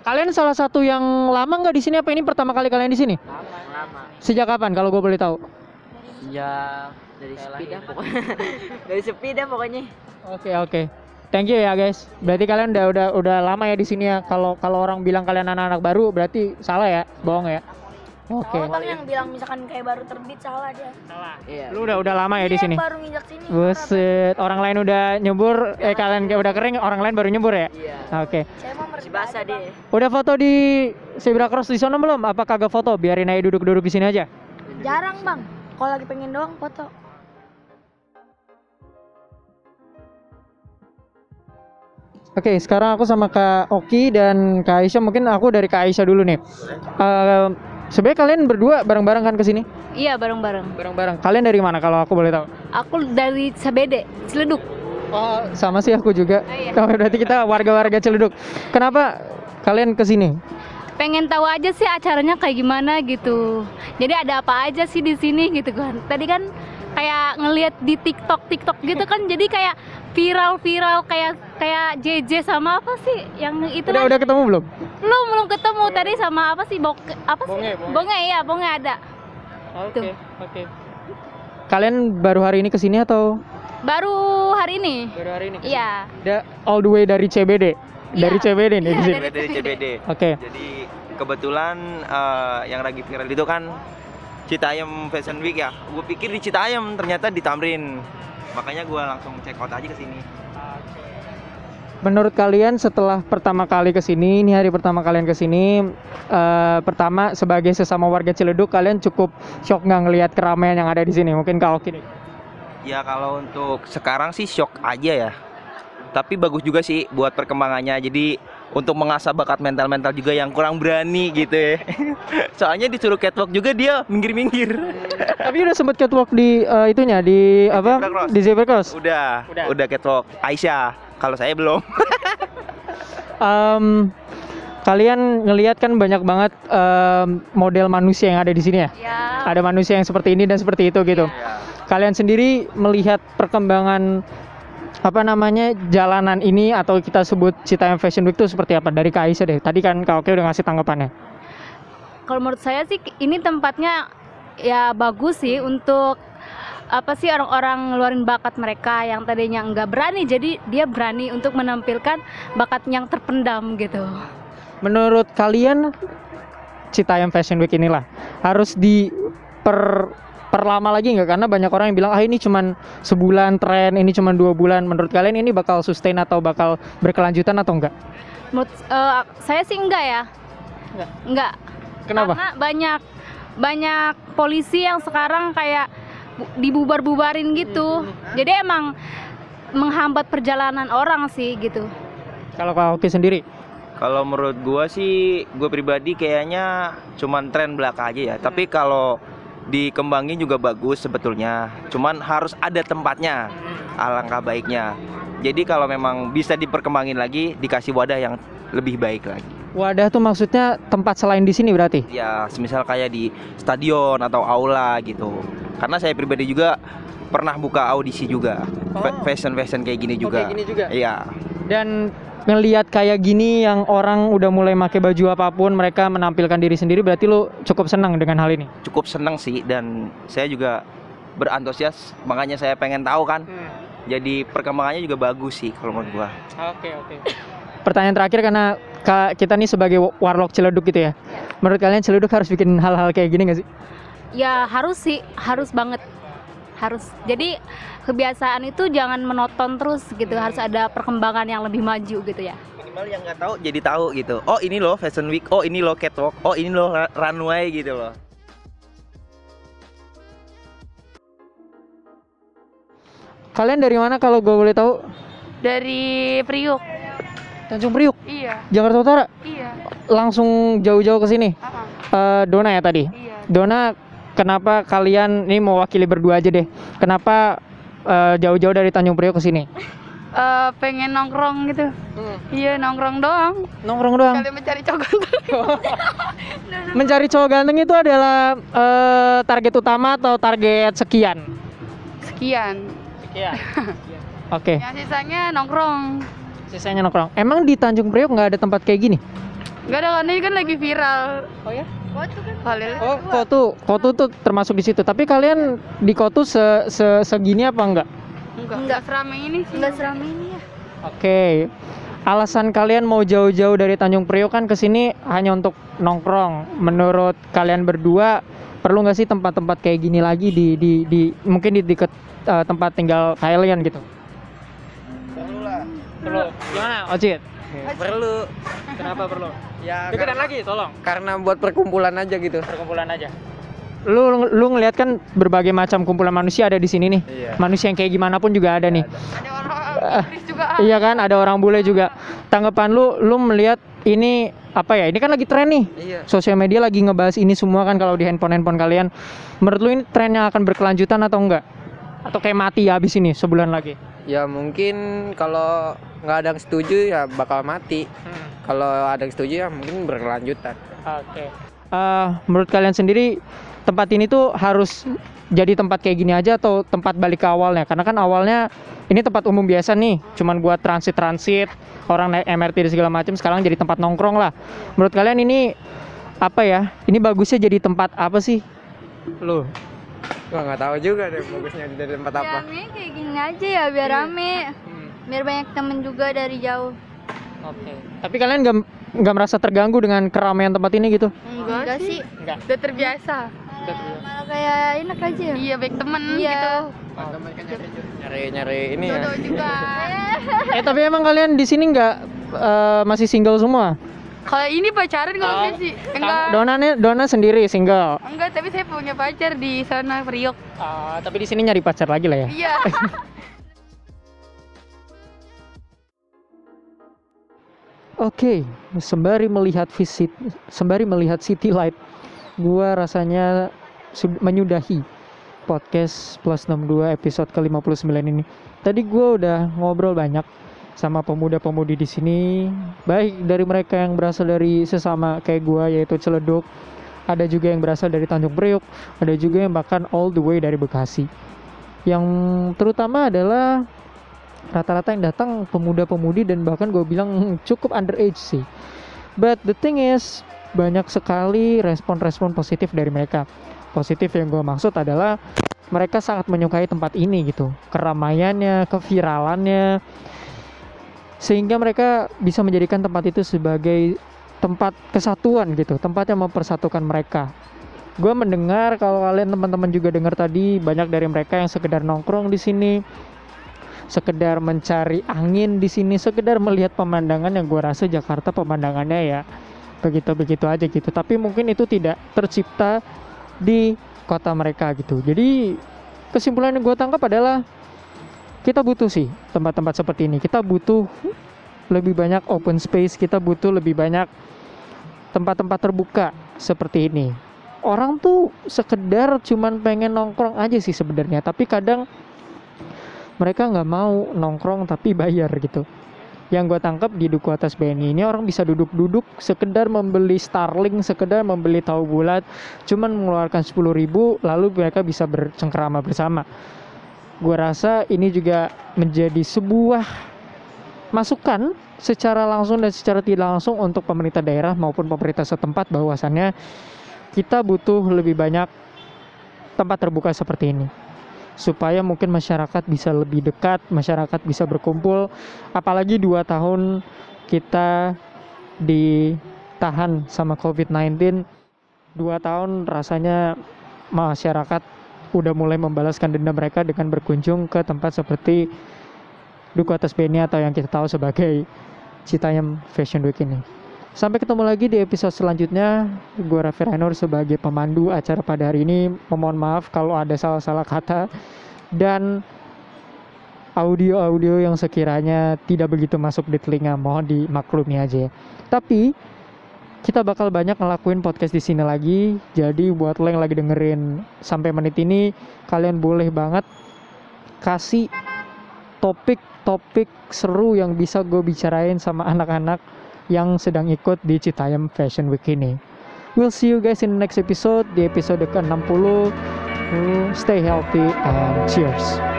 [0.00, 3.14] Kalian salah satu yang lama nggak di sini apa ini pertama kali kalian di sini?
[3.20, 3.58] Lama.
[3.74, 4.00] Lama.
[4.22, 5.36] Sejak kapan kalau gue boleh tahu?
[6.24, 8.22] Sejak Dari sepi dah pokoknya.
[8.88, 9.82] Dari sepi dah pokoknya.
[10.30, 10.82] Oke oke.
[11.30, 12.10] Thank you ya guys.
[12.18, 14.26] Berarti kalian udah udah udah lama ya di sini ya.
[14.26, 17.62] Kalau kalau orang bilang kalian anak-anak baru berarti salah ya, bohong ya.
[18.30, 18.62] Oke.
[18.62, 20.90] Oh, tapi yang bilang misalkan kayak baru terbit salah dia.
[21.50, 21.74] Iya.
[21.74, 22.74] Lu udah udah lama ya di Dia sini.
[22.78, 23.44] baru nginjak sini.
[23.50, 27.66] Buset, orang lain udah nyebur, eh kalian kayak udah kering, orang lain baru nyebur ya?
[27.74, 28.22] Iya.
[28.22, 28.46] Oke.
[28.62, 29.74] Saya mau basah deh.
[29.90, 30.52] Udah foto di
[31.18, 32.22] Zebra Cross di sana belum?
[32.22, 32.94] Apa kagak foto?
[32.94, 34.30] Biarin aja duduk-duduk di sini aja.
[34.86, 35.40] Jarang bang.
[35.74, 36.86] Kalau lagi pengen doang foto.
[42.30, 45.02] Oke, sekarang aku sama Kak Oki dan Kak Aisyah.
[45.02, 46.38] Mungkin aku dari Kak Aisyah dulu nih.
[46.98, 47.48] Eh,
[47.90, 49.66] Sebenarnya kalian berdua bareng-bareng kan ke sini?
[49.98, 50.78] Iya bareng-bareng.
[50.78, 51.16] Bareng-bareng.
[51.18, 52.46] Kalian dari mana kalau aku boleh tahu?
[52.70, 54.62] Aku dari Sabede, Ciledug.
[55.10, 56.46] Oh, sama sih aku juga.
[56.46, 56.70] Oh, iya.
[56.70, 58.30] Berarti kita warga-warga Ciledug.
[58.70, 59.18] Kenapa
[59.66, 60.38] kalian ke sini?
[60.94, 63.66] Pengen tahu aja sih acaranya kayak gimana gitu.
[63.98, 65.98] Jadi ada apa aja sih di sini gitu kan.
[66.06, 66.46] Tadi kan
[66.94, 69.74] kayak ngelihat di TikTok TikTok gitu kan jadi kayak
[70.10, 74.62] viral-viral kayak kayak JJ sama apa sih yang itu Udah udah ketemu belum?
[75.00, 77.92] belum belum ketemu tadi sama apa sih bok apa sih Bonge, bonge.
[77.94, 78.94] bonge ya bonge ada
[79.70, 80.02] Oke,
[80.42, 80.62] oke.
[81.68, 83.38] Kalian baru hari ini ke sini atau
[83.80, 84.10] baru
[84.52, 85.58] hari ini baru hari ini?
[85.62, 87.78] iya Da- all the way dari CBD.
[88.10, 88.42] Dari Iya.
[88.44, 89.14] CBD nih ke sini.
[89.14, 89.84] dari dari CBD.
[90.04, 90.30] Oke.
[90.34, 90.66] Jadi
[91.14, 93.70] kebetulan eh, yang lagi viral itu kan
[94.44, 95.70] Citayam Fashion Week ya.
[95.88, 98.02] Gue pikir di Citayam, ternyata di Tamrin.
[98.54, 100.18] Makanya gue langsung check out aja ke sini.
[102.00, 105.84] Menurut kalian setelah pertama kali ke sini, ini hari pertama kalian ke sini,
[106.32, 109.28] eh, pertama sebagai sesama warga Ciledug kalian cukup
[109.60, 111.36] shock nggak ngelihat keramaian yang ada di sini?
[111.36, 112.04] Mungkin Kak Oki nih.
[112.88, 115.32] Ya kalau untuk sekarang sih shock aja ya.
[116.16, 118.00] Tapi bagus juga sih buat perkembangannya.
[118.00, 118.40] Jadi
[118.70, 121.74] untuk mengasah bakat mental-mental juga yang kurang berani gitu ya.
[122.58, 124.78] Soalnya disuruh catwalk juga dia minggir-minggir.
[125.46, 127.98] Tapi udah sempet catwalk di eh, itunya di apa?
[127.98, 128.30] Zebra Cross.
[128.30, 128.88] Di Zebra Cross.
[128.94, 129.28] Udah,
[129.66, 130.24] udah, catwalk.
[130.42, 131.82] Aisyah, kalau saya belum.
[133.40, 134.12] Em,
[134.84, 138.90] kalian ngelihat kan banyak banget em, model manusia yang ada di sini ya.
[139.00, 141.24] ya Ada manusia yang seperti ini dan seperti itu gitu.
[141.88, 144.20] Kalian sendiri melihat perkembangan
[145.00, 149.30] apa namanya jalanan ini atau kita sebut Citayam Fashion Week itu seperti apa dari Kak
[149.30, 149.58] Aisyah deh.
[149.62, 151.08] Tadi kan Kak Oki udah ngasih tanggapannya.
[152.28, 154.06] kalau menurut saya sih ini tempatnya
[154.54, 156.14] ya bagus sih untuk
[156.90, 162.22] apa sih orang-orang ngeluarin bakat mereka yang tadinya nggak berani jadi dia berani untuk menampilkan
[162.54, 164.06] bakat yang terpendam gitu.
[164.78, 165.90] Menurut kalian
[166.90, 168.02] Citayam Fashion Week inilah
[168.42, 170.10] harus diper
[170.50, 174.34] perlama lagi nggak karena banyak orang yang bilang ah ini cuman sebulan tren ini cuman
[174.34, 177.94] dua bulan menurut kalian ini bakal sustain atau bakal berkelanjutan atau enggak
[178.50, 180.22] Menurut eh, saya sih enggak ya.
[181.22, 181.54] Enggak.
[182.02, 182.34] Kenapa?
[182.34, 183.00] Karena banyak
[183.54, 185.86] banyak polisi yang sekarang kayak
[186.34, 188.02] bu- dibubar-bubarin gitu.
[188.34, 188.98] Jadi emang
[189.70, 191.86] menghambat perjalanan orang sih gitu.
[192.58, 193.40] kalau Kak Oki sendiri
[193.96, 198.36] Kalau menurut gua sih, gue pribadi kayaknya cuman tren belaka aja ya.
[198.40, 199.20] Tapi kalau
[199.68, 201.68] dikembangin juga bagus sebetulnya.
[201.92, 203.52] Cuman harus ada tempatnya.
[204.00, 204.96] Alangkah baiknya.
[205.44, 208.34] Jadi kalau memang bisa diperkembangin lagi, dikasih wadah yang
[208.72, 209.52] lebih baik lagi.
[209.70, 214.98] wadah tuh maksudnya tempat selain di sini berarti Ya, semisal kayak di stadion atau aula
[214.98, 215.30] gitu.
[215.78, 216.74] Karena saya pribadi juga
[217.30, 218.66] pernah buka audisi juga.
[218.92, 220.28] Fa- Fashion-fashion kayak gini juga.
[220.28, 220.36] Oh.
[220.42, 220.84] kayak gini juga?
[220.90, 221.14] Iya.
[221.70, 222.10] dan
[222.50, 226.98] ngelihat kayak gini yang orang udah mulai pakai baju apa pun mereka menampilkan diri sendiri
[226.98, 230.82] berarti lu cukup senang dengan hal ini cukup senang sih dan saya juga
[231.38, 233.46] berantusias makanya saya pengen tahu kan
[234.10, 236.28] jadi perkembangannya juga bagus sih kalau menurut gua
[236.74, 237.16] Oke oke.
[237.86, 238.64] Pertanyaan terakhir karena
[239.00, 241.12] Kak, kita nih sebagai warlock Ciledug gitu ya.
[241.64, 243.66] Menurut kalian Ciledug harus bikin hal-hal kayak gini gak sih?
[244.36, 246.04] Ya harus sih, harus banget.
[246.80, 247.04] Harus.
[247.28, 247.60] Jadi
[248.02, 250.32] kebiasaan itu jangan menonton terus gitu.
[250.34, 252.56] Harus ada perkembangan yang lebih maju gitu ya.
[252.90, 255.94] minimal yang nggak tahu jadi tahu gitu oh ini loh fashion week oh ini loh
[255.94, 258.10] catwalk oh ini loh runway gitu loh
[263.50, 265.02] Kalian dari mana kalau gue boleh tahu?
[265.60, 266.80] Dari Priuk.
[267.68, 268.66] Tanjung Priuk, Iya.
[268.74, 269.24] Jakarta Utara.
[269.46, 269.70] Iya.
[270.10, 271.54] Langsung jauh-jauh ke sini.
[272.10, 273.06] Eh, Dona ya tadi.
[273.46, 273.94] Dona,
[274.40, 276.64] kenapa kalian ini mewakili berdua aja deh?
[276.96, 277.60] Kenapa
[278.08, 279.68] eh, jauh-jauh dari Tanjung Priok ke sini?
[280.30, 281.92] Eh, pengen nongkrong gitu.
[282.54, 283.68] Iya, nongkrong doang.
[283.84, 284.36] Nongkrong doang.
[284.40, 285.42] Kalian mencari cowok ganteng.
[286.98, 291.44] Mencari cowok ganteng itu adalah eh, target utama atau target sekian?
[292.24, 292.88] Sekian.
[293.28, 293.54] Sekian.
[294.56, 294.80] Oke.
[294.80, 296.24] Yang sisanya nongkrong.
[296.70, 297.34] Sisanya nongkrong.
[297.34, 299.18] Emang di Tanjung Priok nggak ada tempat kayak gini?
[299.90, 301.50] Enggak ada kan ini kan lagi viral.
[301.66, 301.82] Oh ya?
[302.62, 302.94] Halil.
[303.02, 305.02] Oh, Kotu, Kotu tuh termasuk di situ.
[305.02, 308.08] Tapi kalian di Kotu se, se segini apa enggak?
[308.54, 308.78] Enggak.
[308.86, 309.74] Enggak seramai ini sih.
[309.74, 310.60] Enggak seramai ini ya.
[311.10, 311.42] Oke.
[312.22, 316.78] Alasan kalian mau jauh-jauh dari Tanjung Priok kan ke sini hanya untuk nongkrong.
[316.78, 318.46] Menurut kalian berdua
[318.86, 322.14] perlu nggak sih tempat-tempat kayak gini lagi di di di mungkin di dekat
[322.46, 323.98] eh, tempat tinggal kalian gitu?
[325.34, 325.82] Perlu lah.
[326.22, 326.42] Perlu.
[326.78, 327.42] Gimana, Ocit?
[327.96, 328.34] Perlu.
[328.98, 329.48] Kenapa perlu?
[329.86, 330.10] Ya.
[330.10, 330.90] Deketan lagi, tolong.
[331.00, 332.58] Karena buat perkumpulan aja gitu.
[332.60, 333.30] Perkumpulan aja.
[334.08, 337.22] Lu lu ngelihat kan berbagai macam kumpulan manusia ada di sini nih.
[337.28, 337.50] Iya.
[337.60, 339.04] Manusia yang kayak gimana pun juga ada nih.
[339.04, 340.64] Eh, juga.
[340.80, 342.10] Iya kan, ada orang bule juga.
[342.48, 343.76] Tanggapan lu, lu melihat
[344.08, 345.06] ini apa ya?
[345.12, 345.84] Ini kan lagi tren nih.
[346.00, 346.20] Iya.
[346.24, 349.06] Sosial media lagi ngebahas ini semua kan kalau di handphone-handphone kalian.
[349.60, 351.62] Menurut lu ini tren yang akan berkelanjutan atau enggak?
[352.20, 353.96] Atau kayak mati ya habis ini sebulan lagi?
[354.28, 354.94] Ya mungkin
[355.34, 358.04] kalau nggak ada yang setuju ya bakal mati.
[358.68, 360.76] Kalau ada yang setuju ya mungkin berkelanjutan.
[361.02, 361.48] Oke.
[361.90, 363.40] Eh, menurut kalian sendiri
[363.82, 365.08] tempat ini tuh harus
[365.50, 367.82] jadi tempat kayak gini aja atau tempat balik ke awalnya?
[367.82, 368.70] Karena kan awalnya
[369.10, 371.66] ini tempat umum biasa nih, cuman buat transit-transit,
[372.06, 373.34] orang naik MRT dan segala macam.
[373.34, 374.54] Sekarang jadi tempat nongkrong lah.
[374.94, 375.74] Menurut kalian ini
[376.38, 376.94] apa ya?
[377.10, 378.62] Ini bagusnya jadi tempat apa sih?
[379.42, 379.66] Lu?
[380.50, 382.56] Gua nggak tahu juga deh bagusnya dari tempat apa.
[382.66, 384.52] Rame kayak gini aja ya biar rame.
[385.30, 386.90] Biar banyak temen juga dari jauh.
[387.62, 387.92] Oke.
[388.24, 388.76] Tapi kalian nggak
[389.20, 391.28] nggak merasa terganggu dengan keramaian tempat ini gitu?
[391.46, 392.18] Enggak, sih.
[392.42, 392.56] Enggak.
[392.66, 393.36] Udah terbiasa.
[393.90, 395.48] Malah kayak enak aja.
[395.56, 396.52] Iya, baik temen Iya.
[396.52, 396.74] gitu.
[398.20, 399.22] Nyari-nyari ini ya.
[399.22, 399.70] Dodo juga.
[400.76, 402.14] Eh tapi emang kalian di sini nggak
[402.56, 403.94] eh, masih single semua?
[404.44, 406.44] Kalau ini pacaran kalau saya sih enggak.
[406.52, 408.16] Donanya Dona sendiri single.
[408.24, 410.56] Enggak, tapi saya punya pacar di sana Priok.
[410.80, 412.48] Ah, tapi di sini nyari pacar lagi lah ya.
[412.48, 412.74] Iya.
[418.20, 418.68] Oke,
[419.00, 420.28] sembari melihat visit,
[420.68, 421.96] sembari melihat City Light,
[422.60, 423.72] gua rasanya
[424.44, 425.00] menyudahi
[425.64, 428.44] podcast plus 62 episode ke-59 ini.
[428.84, 430.44] Tadi gua udah ngobrol banyak
[430.98, 432.40] sama pemuda-pemudi di sini,
[433.06, 436.62] baik dari mereka yang berasal dari sesama kayak gua yaitu Celeduk,
[437.30, 438.82] ada juga yang berasal dari Tanjung Priok,
[439.22, 441.30] ada juga yang bahkan all the way dari Bekasi.
[442.08, 442.24] Yang
[442.80, 443.84] terutama adalah
[444.72, 448.64] rata-rata yang datang pemuda-pemudi dan bahkan gue bilang cukup underage sih.
[449.38, 453.46] But the thing is banyak sekali respon-respon positif dari mereka.
[453.90, 455.38] Positif yang gue maksud adalah
[455.90, 459.98] mereka sangat menyukai tempat ini gitu, keramaiannya, keviralannya,
[461.40, 464.20] sehingga mereka bisa menjadikan tempat itu sebagai
[464.60, 467.48] tempat kesatuan gitu, tempat yang mempersatukan mereka.
[468.20, 472.60] Gue mendengar kalau kalian teman-teman juga dengar tadi banyak dari mereka yang sekedar nongkrong di
[472.60, 472.92] sini,
[474.04, 479.40] sekedar mencari angin di sini, sekedar melihat pemandangan yang gue rasa Jakarta pemandangannya ya
[480.04, 481.08] begitu-begitu aja gitu.
[481.08, 483.00] Tapi mungkin itu tidak tercipta
[483.56, 483.96] di
[484.28, 485.24] kota mereka gitu.
[485.24, 485.80] Jadi
[486.36, 487.64] kesimpulan yang gue tangkap adalah
[488.60, 490.36] kita butuh sih tempat-tempat seperti ini.
[490.36, 491.08] Kita butuh
[491.90, 494.28] lebih banyak open space, kita butuh lebih banyak
[495.32, 496.26] tempat-tempat terbuka
[496.60, 497.32] seperti ini.
[497.80, 502.04] Orang tuh sekedar cuman pengen nongkrong aja sih sebenarnya, tapi kadang
[503.40, 505.88] mereka nggak mau nongkrong tapi bayar gitu
[506.50, 511.46] yang gue tangkap di Duku Atas BNI ini orang bisa duduk-duduk sekedar membeli Starling sekedar
[511.46, 512.42] membeli tahu bulat
[512.90, 516.42] cuman mengeluarkan 10.000 ribu lalu mereka bisa bercengkrama bersama
[517.40, 518.68] gue rasa ini juga
[519.00, 520.04] menjadi sebuah
[521.10, 526.52] masukan secara langsung dan secara tidak langsung untuk pemerintah daerah maupun pemerintah setempat bahwasannya
[527.32, 528.68] kita butuh lebih banyak
[529.74, 530.86] tempat terbuka seperti ini
[531.60, 535.28] supaya mungkin masyarakat bisa lebih dekat, masyarakat bisa berkumpul.
[535.76, 537.04] Apalagi dua tahun
[537.52, 538.16] kita
[538.80, 541.44] ditahan sama COVID-19,
[542.16, 543.60] dua tahun rasanya
[544.08, 544.99] masyarakat
[545.32, 548.70] udah mulai membalaskan dendam mereka dengan berkunjung ke tempat seperti
[549.74, 551.62] Duku Atas Beni atau yang kita tahu sebagai
[552.26, 553.58] Citayam Fashion Week ini.
[554.10, 556.10] Sampai ketemu lagi di episode selanjutnya.
[556.34, 559.14] Gue Raffi Rainur sebagai pemandu acara pada hari ini.
[559.30, 561.30] Memohon maaf kalau ada salah-salah kata
[561.94, 562.42] dan
[563.78, 566.98] audio-audio yang sekiranya tidak begitu masuk di telinga.
[566.98, 568.26] Mohon dimaklumi aja.
[568.66, 569.14] Tapi
[570.00, 572.40] kita bakal banyak ngelakuin podcast di sini lagi.
[572.56, 575.32] Jadi buat lo yang lagi dengerin sampai menit ini,
[575.68, 576.64] kalian boleh banget
[577.60, 578.08] kasih
[579.04, 582.80] topik-topik seru yang bisa gue bicarain sama anak-anak
[583.28, 585.76] yang sedang ikut di Citayam Fashion Week ini.
[586.38, 589.34] We'll see you guys in the next episode, di episode ke-60.
[590.32, 592.29] Stay healthy and cheers.